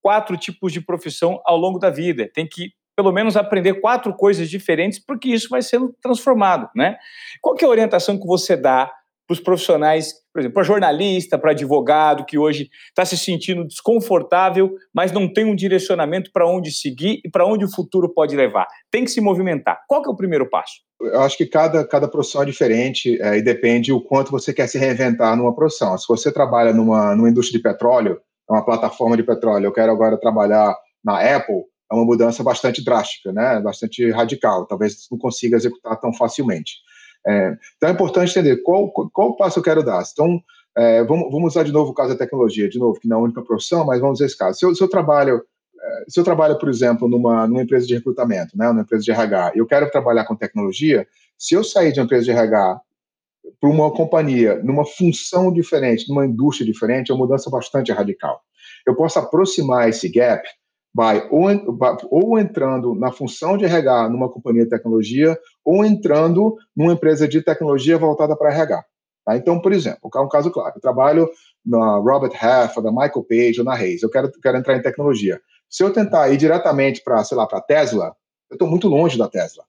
[0.00, 2.30] quatro tipos de profissão ao longo da vida.
[2.32, 6.98] Tem que pelo menos aprender quatro coisas diferentes, porque isso vai sendo transformado, né?
[7.40, 8.92] Qual é a orientação que você dá
[9.30, 14.74] para os profissionais, por exemplo, para jornalista, para advogado, que hoje está se sentindo desconfortável,
[14.92, 18.66] mas não tem um direcionamento para onde seguir e para onde o futuro pode levar.
[18.90, 19.78] Tem que se movimentar.
[19.86, 20.80] Qual é o primeiro passo?
[21.00, 24.66] Eu acho que cada, cada profissão é diferente é, e depende o quanto você quer
[24.66, 25.96] se reinventar numa profissão.
[25.96, 30.18] Se você trabalha numa, numa indústria de petróleo, uma plataforma de petróleo, eu quero agora
[30.18, 33.60] trabalhar na Apple, é uma mudança bastante drástica, né?
[33.60, 34.66] bastante radical.
[34.66, 36.72] Talvez não consiga executar tão facilmente.
[37.26, 40.02] É, então é importante entender qual, qual passo eu quero dar.
[40.12, 40.40] Então,
[40.76, 43.20] é, vamos, vamos, usar de novo o caso da tecnologia, de novo, que não é
[43.20, 44.58] a única profissão, mas vamos usar esse caso.
[44.58, 45.42] Se eu, se eu trabalho,
[45.80, 49.10] é, se eu trabalho, por exemplo, numa, numa empresa de recrutamento, né, numa empresa de
[49.10, 51.06] RH, e eu quero trabalhar com tecnologia,
[51.36, 52.80] se eu sair de uma empresa de RH
[53.60, 58.40] para uma companhia, numa função diferente, numa indústria diferente, é uma mudança bastante radical.
[58.86, 60.42] Eu posso aproximar esse gap
[60.94, 61.46] vai ou,
[62.10, 67.42] ou entrando na função de RH numa companhia de tecnologia ou entrando numa empresa de
[67.42, 68.84] tecnologia voltada para RH.
[69.24, 69.36] Tá?
[69.36, 71.28] Então, por exemplo, um caso claro, eu trabalho
[71.64, 75.40] na Robert Half, da Michael Page ou na Reis, eu quero, quero entrar em tecnologia.
[75.68, 78.16] Se eu tentar ir diretamente para, sei lá, para a Tesla,
[78.50, 79.64] eu estou muito longe da Tesla.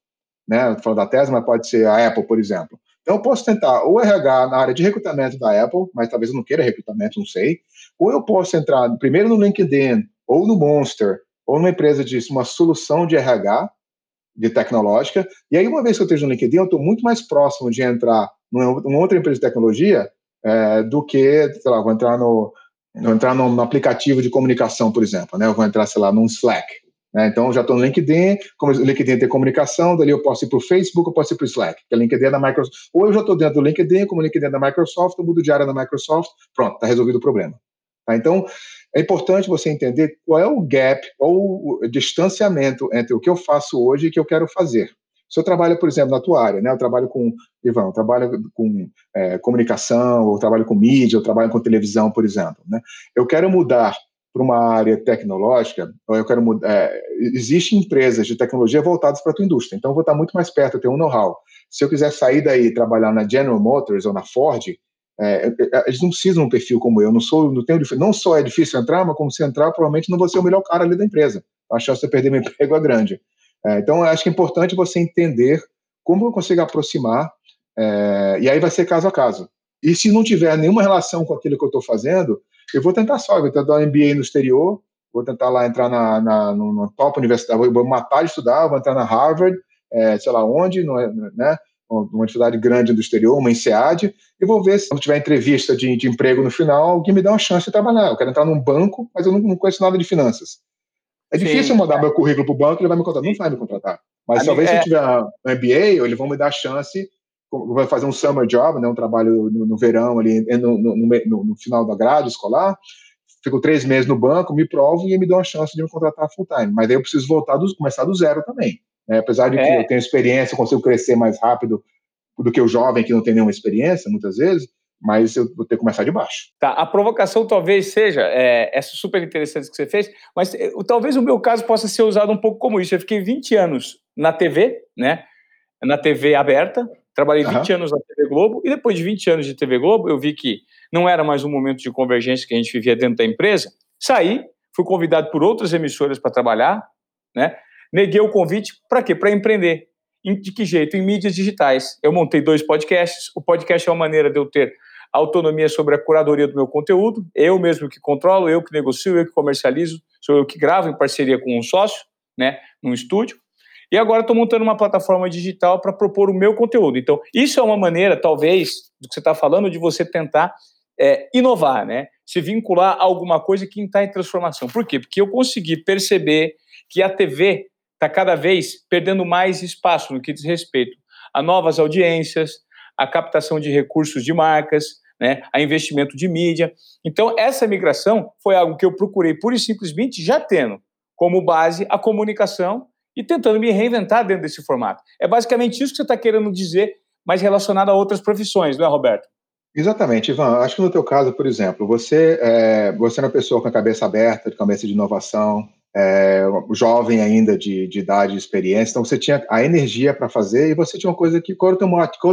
[0.47, 0.75] Né?
[0.83, 2.79] Falando da Tesla, mas pode ser a Apple, por exemplo.
[3.01, 6.35] Então, eu posso tentar ou RH na área de recrutamento da Apple, mas talvez eu
[6.35, 7.59] não queira recrutamento, não sei.
[7.97, 12.45] Ou eu posso entrar primeiro no LinkedIn, ou no Monster, ou numa empresa de uma
[12.45, 13.69] solução de RH,
[14.35, 17.21] de tecnológica, e aí uma vez que eu esteja no LinkedIn, eu estou muito mais
[17.21, 20.09] próximo de entrar numa, outra empresa de tecnologia
[20.43, 22.53] é, do que, sei lá, vou entrar no,
[22.95, 25.45] vou entrar no, aplicativo de comunicação, por exemplo, né?
[25.45, 26.67] Eu vou entrar, sei lá, num Slack.
[27.13, 27.27] Né?
[27.27, 30.57] Então, já estou no LinkedIn, como o LinkedIn tem comunicação, dali eu posso ir para
[30.57, 32.73] o Facebook, eu posso ir para o Slack, que é LinkedIn da Microsoft.
[32.93, 35.41] Ou eu já estou dentro do LinkedIn, como o LinkedIn é da Microsoft, eu mudo
[35.41, 37.59] de área da Microsoft, pronto, está resolvido o problema.
[38.05, 38.15] Tá?
[38.15, 38.45] Então,
[38.95, 43.35] é importante você entender qual é o gap ou o distanciamento entre o que eu
[43.35, 44.91] faço hoje e o que eu quero fazer.
[45.29, 46.69] Se eu trabalho, por exemplo, na tua área, né?
[46.69, 47.33] Eu trabalho com,
[47.63, 52.25] Ivan, eu trabalho com é, comunicação, eu trabalho com mídia, eu trabalho com televisão, por
[52.25, 52.81] exemplo, né?
[53.15, 53.95] Eu quero mudar
[54.33, 56.69] para uma área tecnológica, ou eu quero mudar.
[56.69, 57.01] É,
[57.33, 60.49] Existem empresas de tecnologia voltadas para a tua indústria, então eu vou estar muito mais
[60.49, 61.37] perto, eu tenho um know-how.
[61.69, 64.65] Se eu quiser sair daí e trabalhar na General Motors ou na Ford,
[65.19, 67.11] é, é, é, eles não precisam de um perfil como eu.
[67.11, 70.17] Não sou, não tenho, não só é difícil entrar, mas como se entrar, provavelmente não
[70.17, 71.43] vou ser o melhor cara ali da empresa.
[71.71, 73.21] A chance de perder meu emprego é grande.
[73.65, 75.61] É, então, acho que é importante você entender
[76.03, 77.31] como eu consigo aproximar,
[77.77, 79.49] é, e aí vai ser caso a caso.
[79.83, 82.41] E se não tiver nenhuma relação com aquilo que eu estou fazendo,
[82.73, 84.81] eu vou tentar só, eu vou tentar um MBA no exterior,
[85.13, 88.93] vou tentar lá entrar na, na, no, top universidade, vou matar de estudar, vou entrar
[88.93, 89.57] na Harvard,
[89.91, 91.57] é, sei lá onde, não é, né?
[91.91, 95.97] Uma universidade grande do exterior, uma INSEAD, e vou ver se quando tiver entrevista de,
[95.97, 98.07] de, emprego no final, alguém me dá uma chance de trabalhar.
[98.07, 100.59] Eu quero entrar num banco, mas eu não, não conheço nada de finanças.
[101.31, 102.01] É Sim, difícil mandar é.
[102.01, 103.29] meu currículo para o banco, ele vai me contratar.
[103.29, 103.99] Não vai me contratar.
[104.27, 107.09] Mas a talvez se eu é tiver um MBA, eles vão me dar a chance,
[107.73, 111.43] vai fazer um summer job, né, um trabalho no, no verão, ali, no, no, no,
[111.43, 112.77] no final da grade escolar,
[113.43, 116.29] fico três meses no banco, me provo e me dão a chance de me contratar
[116.33, 116.71] full time.
[116.71, 118.79] Mas aí eu preciso voltar do, começar do zero também.
[119.11, 119.19] Né?
[119.19, 119.77] Apesar de que é.
[119.77, 121.83] eu tenho experiência, eu consigo crescer mais rápido
[122.39, 124.69] do que o jovem que não tem nenhuma experiência, muitas vezes,
[125.01, 126.45] mas eu vou ter que começar de baixo.
[126.57, 131.17] Tá, a provocação talvez seja, é, essa super interessante que você fez, mas é, talvez
[131.17, 132.95] o meu caso possa ser usado um pouco como isso.
[132.95, 135.25] Eu fiquei 20 anos na TV, né?
[135.83, 137.75] Na TV aberta, trabalhei 20 uhum.
[137.75, 140.59] anos na TV Globo, e depois de 20 anos de TV Globo, eu vi que
[140.93, 143.69] não era mais um momento de convergência que a gente vivia dentro da empresa.
[143.99, 146.81] Saí, fui convidado por outras emissoras para trabalhar,
[147.35, 147.57] né?
[147.91, 149.13] Neguei o convite para quê?
[149.13, 149.87] Para empreender.
[150.23, 150.95] De que jeito?
[150.95, 151.97] Em mídias digitais.
[152.01, 153.31] Eu montei dois podcasts.
[153.35, 154.73] O podcast é uma maneira de eu ter
[155.11, 157.25] autonomia sobre a curadoria do meu conteúdo.
[157.35, 160.97] Eu mesmo que controlo, eu que negocio, eu que comercializo, sou eu que gravo em
[160.97, 162.05] parceria com um sócio,
[162.37, 163.37] né, num estúdio.
[163.91, 166.97] E agora estou montando uma plataforma digital para propor o meu conteúdo.
[166.97, 168.69] Então, isso é uma maneira, talvez,
[169.01, 170.55] do que você está falando, de você tentar
[170.97, 172.07] é, inovar, né?
[172.25, 174.69] Se vincular a alguma coisa que está em transformação.
[174.69, 174.97] Por quê?
[174.97, 176.53] Porque eu consegui perceber
[176.89, 177.65] que a TV
[178.01, 180.97] está cada vez perdendo mais espaço no que diz respeito
[181.31, 182.53] a novas audiências,
[182.97, 184.85] a captação de recursos de marcas,
[185.19, 186.73] né, a investimento de mídia.
[187.05, 190.79] Então, essa migração foi algo que eu procurei pura e simplesmente já tendo
[191.15, 195.03] como base a comunicação e tentando me reinventar dentro desse formato.
[195.21, 198.89] É basicamente isso que você está querendo dizer, mas relacionado a outras profissões, não é,
[198.89, 199.27] Roberto?
[199.75, 200.57] Exatamente, Ivan.
[200.57, 203.71] Acho que no teu caso, por exemplo, você é, você é uma pessoa com a
[203.71, 209.03] cabeça aberta, de cabeça de inovação, é, jovem ainda de, de idade e experiência, então
[209.03, 211.77] você tinha a energia para fazer e você tinha uma coisa que, qual é o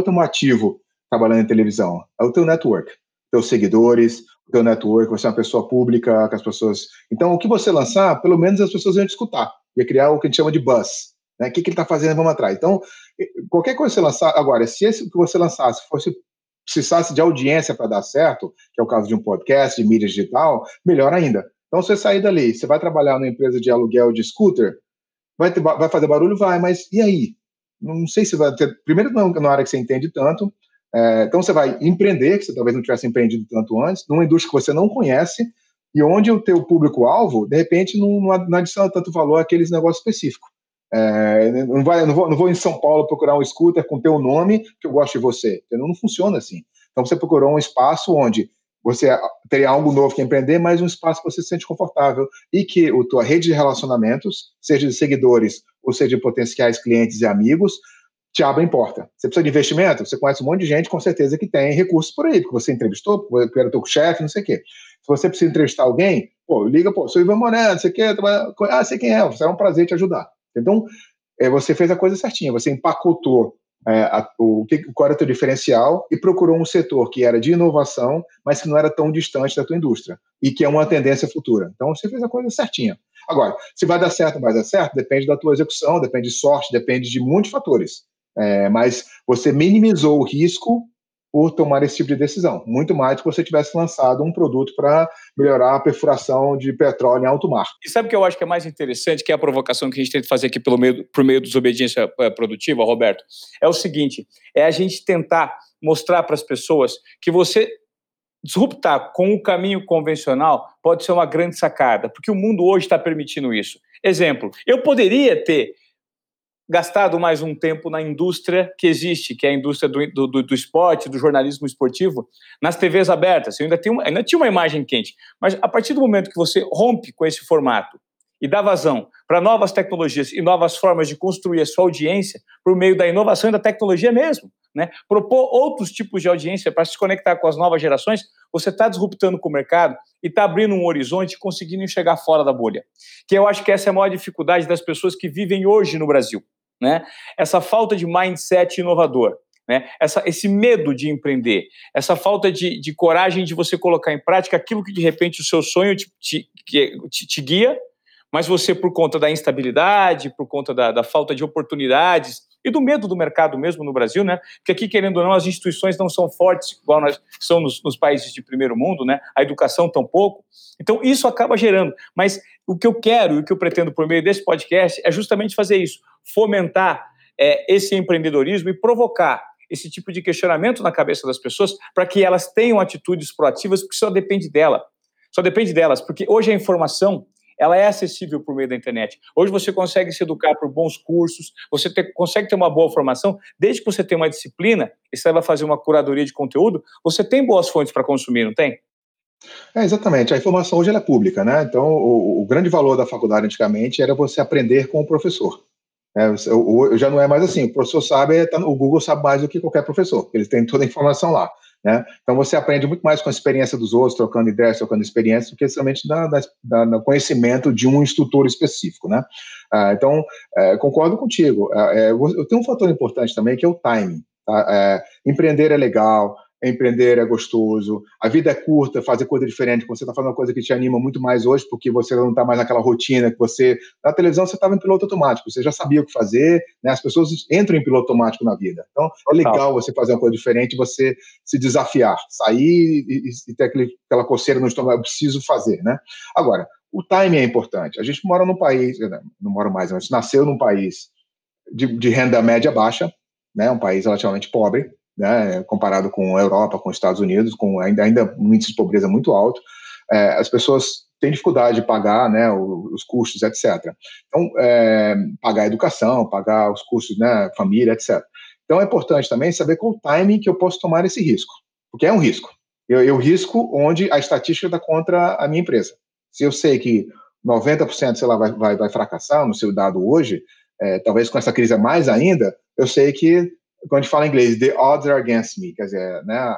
[0.01, 0.79] teu, motivo
[1.09, 2.03] trabalhando em televisão?
[2.19, 2.91] É o teu network,
[3.31, 6.87] teus seguidores, o teu network, você é uma pessoa pública, com as pessoas...
[7.11, 10.19] Então, o que você lançar, pelo menos as pessoas iam te escutar, ia criar o
[10.19, 11.49] que a gente chama de buzz, né?
[11.49, 12.55] O que, que ele está fazendo, vamos atrás.
[12.55, 12.79] Então,
[13.49, 16.13] qualquer coisa que você lançar, agora, se esse que você lançasse fosse
[16.65, 20.07] precisasse de audiência para dar certo, que é o caso de um podcast, de mídia
[20.07, 21.43] digital, melhor ainda.
[21.69, 24.77] Então, você sair dali, você vai trabalhar numa empresa de aluguel de scooter,
[25.37, 26.35] vai, ter, vai fazer barulho?
[26.35, 27.35] Vai, mas e aí?
[27.79, 28.75] Não sei se vai ter.
[28.83, 30.51] Primeiro, não na área que você entende tanto.
[30.93, 34.49] É, então, você vai empreender, que você talvez não tivesse empreendido tanto antes, numa indústria
[34.49, 35.47] que você não conhece,
[35.93, 40.49] e onde o teu público-alvo, de repente, não, não adiciona tanto valor àqueles negócios específicos.
[40.91, 44.17] É, não, vai, não, vou, não vou em São Paulo procurar um scooter com teu
[44.17, 45.61] nome que eu gosto de você.
[45.71, 46.63] Não, não funciona assim.
[46.91, 48.51] Então você procurou um espaço onde
[48.83, 49.09] você
[49.49, 52.89] teria algo novo que empreender, mas um espaço que você se sente confortável e que
[52.89, 57.73] a tua rede de relacionamentos, seja de seguidores ou seja de potenciais clientes e amigos,
[58.33, 59.09] te abrem porta.
[59.17, 60.05] Você precisa de investimento?
[60.05, 62.71] Você conhece um monte de gente, com certeza, que tem recursos por aí, porque você
[62.71, 64.57] entrevistou, porque era teu chefe, não sei o quê.
[64.57, 68.15] Se você precisa entrevistar alguém, pô, liga, pô, sou Ivan Moreno, você quer
[68.69, 70.29] Ah, sei quem é, será um prazer te ajudar.
[70.55, 70.85] Então,
[71.39, 73.55] é, você fez a coisa certinha, você empacotou
[73.87, 77.51] é, a, o, qual era o teu diferencial e procurou um setor que era de
[77.51, 81.27] inovação, mas que não era tão distante da tua indústria e que é uma tendência
[81.27, 81.71] futura.
[81.73, 82.97] Então, você fez a coisa certinha.
[83.27, 86.33] Agora, se vai dar certo ou vai dar certo, depende da tua execução, depende de
[86.33, 88.03] sorte, depende de muitos fatores.
[88.37, 90.87] É, mas você minimizou o risco
[91.31, 92.63] por tomar esse tipo de decisão.
[92.65, 97.23] Muito mais do que você tivesse lançado um produto para melhorar a perfuração de petróleo
[97.23, 97.65] em alto mar.
[97.85, 99.99] E sabe o que eu acho que é mais interessante, que é a provocação que
[99.99, 103.23] a gente que fazer aqui pelo meio, por meio dos obediência eh, produtiva, Roberto?
[103.61, 107.69] É o seguinte: é a gente tentar mostrar para as pessoas que você
[108.43, 112.97] disruptar com o caminho convencional pode ser uma grande sacada, porque o mundo hoje está
[112.97, 113.79] permitindo isso.
[114.03, 115.73] Exemplo, eu poderia ter
[116.69, 120.53] gastado mais um tempo na indústria que existe, que é a indústria do, do, do
[120.53, 122.29] esporte, do jornalismo esportivo,
[122.61, 123.59] nas TVs abertas.
[123.59, 125.15] Eu ainda, tenho, ainda tinha uma imagem quente.
[125.41, 127.99] Mas a partir do momento que você rompe com esse formato
[128.39, 132.75] e dá vazão para novas tecnologias e novas formas de construir a sua audiência por
[132.75, 134.91] meio da inovação e da tecnologia mesmo, né?
[135.07, 138.21] propor outros tipos de audiência para se conectar com as novas gerações,
[138.53, 142.53] você está disruptando com o mercado e está abrindo um horizonte conseguindo enxergar fora da
[142.53, 142.83] bolha.
[143.27, 146.07] Que eu acho que essa é a maior dificuldade das pessoas que vivem hoje no
[146.07, 146.43] Brasil
[146.79, 147.05] né?
[147.37, 149.87] Essa falta de mindset inovador, né?
[149.99, 154.57] Essa, esse medo de empreender, essa falta de, de coragem de você colocar em prática
[154.57, 157.77] aquilo que de repente o seu sonho te, te, te, te guia,
[158.31, 162.81] mas você, por conta da instabilidade, por conta da, da, falta de oportunidades e do
[162.81, 164.39] medo do mercado mesmo no Brasil, né?
[164.57, 167.95] Porque aqui, querendo ou não, as instituições não são fortes igual nós são nos, nos
[167.95, 169.19] países de primeiro mundo, né?
[169.35, 170.43] A educação tampouco.
[170.79, 171.93] Então, isso acaba gerando.
[172.15, 175.11] Mas o que eu quero e o que eu pretendo por meio desse podcast é
[175.11, 175.99] justamente fazer isso
[176.33, 177.05] fomentar
[177.39, 182.23] é, esse empreendedorismo e provocar esse tipo de questionamento na cabeça das pessoas para que
[182.23, 184.83] elas tenham atitudes proativas, porque só depende dela.
[185.31, 187.27] Só depende delas, porque hoje a informação
[187.59, 189.19] ela é acessível por meio da internet.
[189.35, 193.81] Hoje você consegue se educar por bons cursos, você consegue ter uma boa formação, desde
[193.81, 197.67] que você tenha uma disciplina e saiba fazer uma curadoria de conteúdo, você tem boas
[197.67, 198.79] fontes para consumir, não tem?
[199.75, 200.33] É, exatamente.
[200.33, 201.63] A informação hoje é pública, né?
[201.63, 205.63] Então, o, o, grande valor da faculdade antigamente era você aprender com o professor.
[206.19, 209.47] É, já não é mais assim, o professor sabe, tá, o Google sabe mais do
[209.47, 211.49] que qualquer professor, eles têm toda a informação lá.
[211.83, 212.03] Né?
[212.23, 215.57] Então você aprende muito mais com a experiência dos outros, trocando ideias, trocando experiência, do
[215.57, 216.05] que somente
[216.65, 219.07] no conhecimento de um instrutor específico.
[219.07, 219.23] Né?
[219.71, 220.21] Ah, então,
[220.57, 221.71] é, concordo contigo.
[221.73, 224.21] Ah, é, eu tenho um fator importante também que é o timing.
[224.45, 224.65] Tá?
[224.69, 226.35] É, empreender é legal,
[226.67, 230.53] empreender é gostoso, a vida é curta, fazer coisa diferente, você está fazendo uma coisa
[230.53, 233.77] que te anima muito mais hoje, porque você não está mais naquela rotina que você.
[234.03, 236.91] Na televisão você estava em piloto automático, você já sabia o que fazer, né?
[236.91, 238.85] as pessoas entram em piloto automático na vida.
[238.91, 243.65] Então é legal você fazer uma coisa diferente, você se desafiar, sair e, e ter
[243.65, 245.97] aquele, aquela coceira no estômago, eu preciso fazer, né?
[246.35, 247.99] Agora, o timing é importante.
[247.99, 248.97] A gente mora num país,
[249.39, 251.09] não mora mais, a gente nasceu num país
[251.71, 253.11] de, de renda média baixa,
[253.55, 253.69] né?
[253.69, 254.89] um país relativamente pobre,
[255.19, 258.77] né, comparado com a Europa, com os Estados Unidos, com ainda, ainda um índice de
[258.77, 259.61] pobreza muito alto,
[260.11, 263.93] é, as pessoas têm dificuldade de pagar né, os, custos, etc.
[264.27, 268.23] Então, é, pagar a educação, pagar os custos, né, família, etc.
[268.63, 271.53] Então, é importante também saber qual o timing que eu posso tomar esse risco,
[271.91, 272.49] porque é um risco.
[272.87, 275.93] Eu, eu risco onde a estatística está contra a minha empresa.
[276.31, 277.07] Se eu sei que
[277.45, 280.41] 90% sei lá, vai, vai, vai fracassar no seu dado hoje,
[280.81, 283.51] é, talvez com essa crise mais ainda, eu sei que
[283.87, 286.53] quando a gente fala em inglês, the odds are against me, quer dizer, né, a,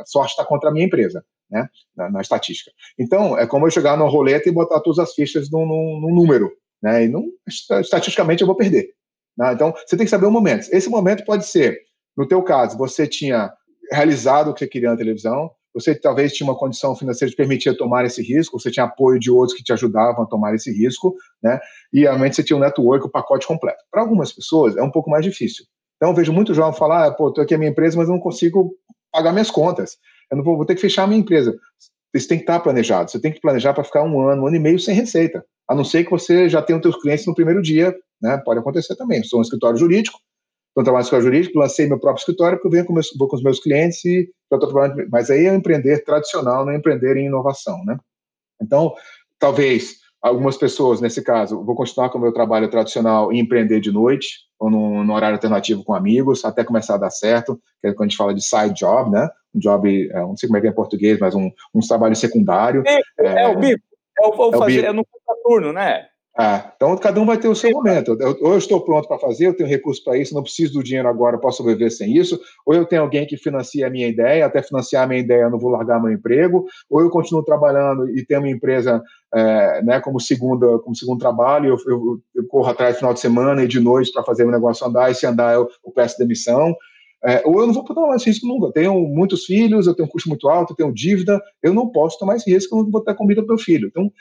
[0.00, 2.70] a sorte está contra a minha empresa, né, na, na, estatística.
[2.98, 6.14] Então, é como eu chegar no roleta e botar todas as fichas num, num, num
[6.14, 6.52] número,
[6.82, 8.90] né, e não, estatisticamente eu vou perder.
[9.36, 9.52] Né?
[9.52, 10.68] Então, você tem que saber o momento.
[10.70, 11.78] Esse momento pode ser,
[12.16, 13.52] no teu caso, você tinha
[13.90, 17.76] realizado o que você queria na televisão, você talvez tinha uma condição financeira que permitia
[17.76, 21.14] tomar esse risco, você tinha apoio de outros que te ajudavam a tomar esse risco,
[21.42, 21.60] né?
[21.92, 23.84] E realmente você tinha um network, o um pacote completo.
[23.90, 25.66] Para algumas pessoas é um pouco mais difícil.
[25.96, 28.14] Então eu vejo muito jovem falar, ah, pô, tô aqui a minha empresa, mas eu
[28.14, 28.74] não consigo
[29.10, 29.96] pagar minhas contas.
[30.30, 31.56] Eu não vou, vou ter que fechar a minha empresa.
[32.14, 33.10] Isso tem que estar planejado.
[33.10, 35.44] Você tem que planejar para ficar um ano, um ano e meio sem receita.
[35.68, 38.40] A não ser que você já tenha os seus clientes no primeiro dia, né?
[38.44, 39.22] Pode acontecer também.
[39.24, 40.18] Sou um escritório jurídico,
[40.68, 43.28] estou trabalhando no escritório jurídico, lancei meu próprio escritório, porque eu venho com, meus, vou
[43.28, 45.08] com os meus clientes e já estou trabalhando.
[45.10, 47.98] Mas aí é empreender tradicional, não é empreender em inovação, né?
[48.60, 48.94] Então,
[49.38, 53.92] talvez algumas pessoas, nesse caso, vou continuar com o meu trabalho tradicional e empreender de
[53.92, 57.92] noite, ou no, no, horário alternativo com amigos, até começar a dar certo, que é
[57.92, 59.28] quando a gente fala de side job, né?
[59.54, 62.16] Um job, é, não sei como é que é em português, mas um, um trabalho
[62.16, 62.82] secundário.
[62.86, 63.82] É, é, é o bico,
[64.18, 65.06] é o, é o fazer, é no
[65.44, 66.06] turno, né?
[66.38, 68.16] Ah, então cada um vai ter o seu momento.
[68.42, 71.08] Ou eu estou pronto para fazer, eu tenho recurso para isso, não preciso do dinheiro
[71.08, 72.38] agora, posso sobreviver sem isso.
[72.66, 75.50] Ou eu tenho alguém que financia a minha ideia, até financiar a minha ideia, eu
[75.50, 76.66] não vou largar meu emprego.
[76.90, 79.02] Ou eu continuo trabalhando e tenho uma empresa
[79.34, 83.20] é, né, como, segunda, como segundo trabalho, eu, eu, eu corro atrás no final de
[83.20, 86.18] semana e de noite para fazer o negócio andar, e se andar eu, eu peço
[86.18, 86.76] demissão.
[87.24, 88.66] É, ou eu não vou tomar esse risco nunca.
[88.66, 91.88] Eu tenho muitos filhos, eu tenho um custo muito alto, eu tenho dívida, eu não
[91.88, 93.88] posso tomar esse risco, eu não vou ter comida para o meu filho.
[93.88, 94.12] Então,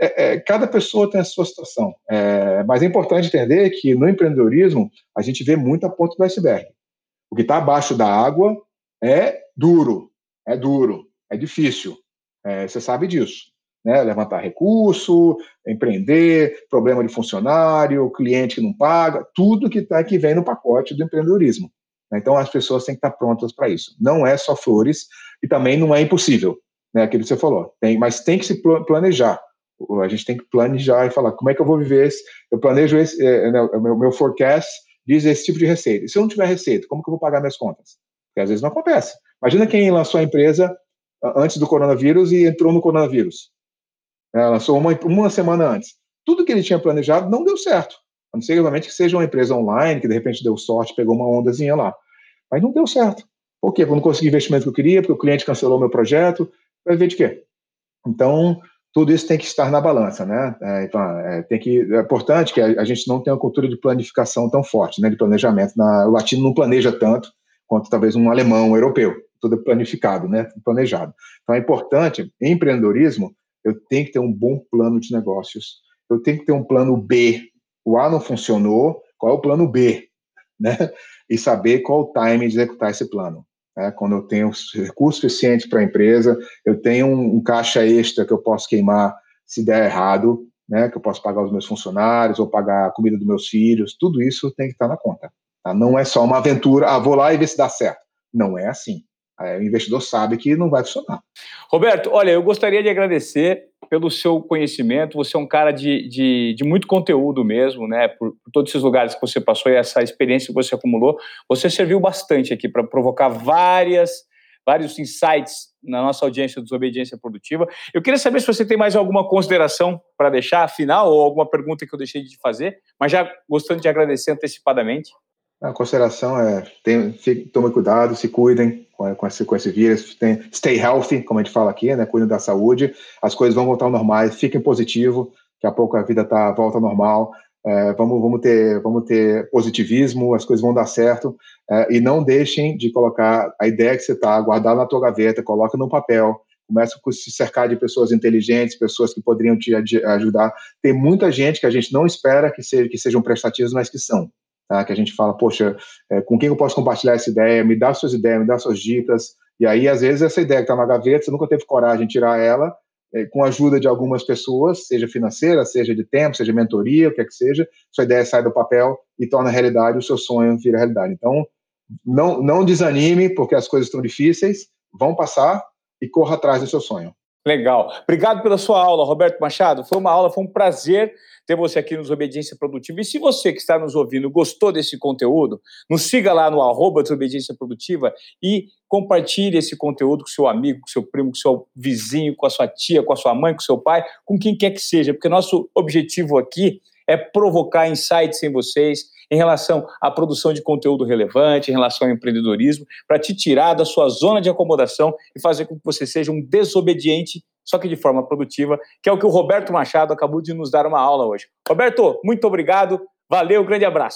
[0.00, 1.94] é, é, cada pessoa tem a sua situação.
[2.08, 6.24] É, mas é importante entender que no empreendedorismo a gente vê muito a ponta do
[6.24, 6.66] iceberg.
[7.30, 8.56] O que está abaixo da água
[9.02, 10.10] é duro,
[10.46, 11.96] é duro, é difícil.
[12.44, 13.50] É, você sabe disso.
[13.84, 14.02] Né?
[14.02, 15.36] Levantar recurso,
[15.66, 20.94] empreender, problema de funcionário, cliente que não paga, tudo que, tá, que vem no pacote
[20.94, 21.70] do empreendedorismo.
[22.14, 23.96] Então as pessoas têm que estar prontas para isso.
[24.00, 25.06] Não é só flores
[25.42, 26.56] e também não é impossível,
[26.94, 27.02] né?
[27.02, 27.74] Aquilo que você falou.
[27.80, 29.40] Tem, mas tem que se planejar
[30.02, 32.58] a gente tem que planejar e falar como é que eu vou viver esse, eu
[32.58, 34.68] planejo esse, é, né, o meu, meu forecast
[35.06, 36.04] diz esse tipo de receita.
[36.04, 37.98] E se eu não tiver receita, como que eu vou pagar minhas contas?
[38.28, 39.14] Porque às vezes não acontece.
[39.42, 40.74] Imagina quem lançou a empresa
[41.36, 43.50] antes do coronavírus e entrou no coronavírus.
[44.34, 45.94] É, lançou uma, uma semana antes.
[46.24, 47.96] Tudo que ele tinha planejado não deu certo.
[48.32, 51.28] A não ser, que seja uma empresa online, que de repente deu sorte, pegou uma
[51.28, 51.94] ondazinha lá.
[52.50, 53.24] Mas não deu certo.
[53.60, 53.82] Por quê?
[53.82, 56.50] Porque eu não consegui investimento que eu queria, porque o cliente cancelou meu projeto.
[56.84, 57.44] Vai ver de quê?
[58.06, 58.60] Então,
[58.96, 60.56] tudo isso tem que estar na balança, né?
[60.58, 63.68] É, então, é, tem que, é importante que a, a, gente não tenha uma cultura
[63.68, 65.10] de planificação tão forte, né?
[65.10, 65.74] De planejamento.
[65.76, 67.30] Na, o latino não planeja tanto
[67.66, 69.14] quanto talvez um alemão, um europeu.
[69.38, 70.48] Tudo planificado, né?
[70.64, 71.12] Planejado.
[71.42, 75.82] Então é importante, em empreendedorismo, eu tenho que ter um bom plano de negócios.
[76.08, 77.42] Eu tenho que ter um plano B.
[77.84, 80.08] O A não funcionou, qual é o plano B?
[80.58, 80.74] Né?
[81.28, 83.44] E saber qual o time de executar esse plano.
[83.76, 83.90] Né?
[83.90, 88.32] Quando eu tenho recurso suficiente para a empresa, eu tenho um, um, caixa extra que
[88.32, 89.14] eu posso queimar
[89.44, 90.88] se der errado, né?
[90.88, 94.22] que eu posso pagar os meus funcionários ou pagar a comida dos meus filhos, tudo
[94.22, 95.30] isso tem que estar na conta.
[95.62, 95.74] Tá?
[95.74, 98.00] Não é só uma aventura, ah, vou lá e ver se dá certo.
[98.32, 99.02] Não é assim.
[99.38, 101.20] o investidor sabe que não vai funcionar.
[101.70, 105.16] Roberto, olha, eu gostaria de agradecer pelo seu conhecimento.
[105.16, 108.08] Você é um cara de, de, de muito conteúdo mesmo, né?
[108.08, 111.18] Por, por, todos esses lugares que você passou e essa experiência que você acumulou.
[111.48, 114.10] Você serviu bastante aqui para provocar várias,
[114.64, 117.66] vários insights na nossa audiência de Desobediência Produtiva.
[117.94, 121.86] Eu queria saber se você tem mais alguma consideração para deixar, final, ou alguma pergunta
[121.86, 125.10] que eu deixei de fazer, mas já gostando de agradecer antecipadamente.
[125.60, 127.12] A consideração é: tem,
[127.52, 131.42] tomem cuidado, se cuidem com, com, esse, com esse vírus, tem, stay healthy, como a
[131.42, 132.04] gente fala aqui, né?
[132.04, 136.02] Cuidem da saúde, as coisas vão voltar ao normal, fiquem positivo, daqui a pouco a
[136.02, 137.32] vida tá, volta ao normal.
[137.64, 141.36] É, vamos, vamos, ter, vamos ter positivismo, as coisas vão dar certo,
[141.68, 145.42] é, e não deixem de colocar a ideia que você está, guardar na tua gaveta,
[145.42, 150.54] coloca no papel, começa a se cercar de pessoas inteligentes, pessoas que poderiam te ajudar.
[150.80, 153.98] Tem muita gente que a gente não espera que, seja, que sejam prestativos, mas que
[153.98, 154.30] são
[154.68, 154.84] tá?
[154.84, 155.76] que a gente fala, poxa,
[156.10, 157.64] é, com quem eu posso compartilhar essa ideia?
[157.64, 159.34] Me dá suas ideias, me dá suas dicas.
[159.58, 162.12] E aí, às vezes, essa ideia que está na gaveta, você nunca teve coragem de
[162.12, 162.74] tirar ela,
[163.14, 167.14] é, com a ajuda de algumas pessoas, seja financeira, seja de tempo, seja mentoria, o
[167.14, 170.58] que é que seja, sua ideia sai do papel e torna realidade, o seu sonho
[170.58, 171.12] vira realidade.
[171.12, 171.46] Então,
[172.04, 175.62] não, não desanime, porque as coisas estão difíceis, vão passar
[176.02, 177.14] e corra atrás do seu sonho.
[177.46, 177.92] Legal.
[178.02, 179.84] Obrigado pela sua aula, Roberto Machado.
[179.84, 181.14] Foi uma aula, foi um prazer
[181.46, 183.00] ter você aqui nos Obediência Produtiva.
[183.00, 187.02] E se você que está nos ouvindo gostou desse conteúdo, nos siga lá no arroba
[187.02, 192.34] Desobediência Produtiva e compartilhe esse conteúdo com seu amigo, com seu primo, com seu vizinho,
[192.34, 194.80] com a sua tia, com a sua mãe, com seu pai, com quem quer que
[194.80, 200.62] seja, porque nosso objetivo aqui é provocar insights em vocês, em relação à produção de
[200.62, 205.40] conteúdo relevante, em relação ao empreendedorismo, para te tirar da sua zona de acomodação e
[205.40, 209.18] fazer com que você seja um desobediente, só que de forma produtiva, que é o
[209.18, 211.46] que o Roberto Machado acabou de nos dar uma aula hoje.
[211.68, 214.14] Roberto, muito obrigado, valeu, grande abraço.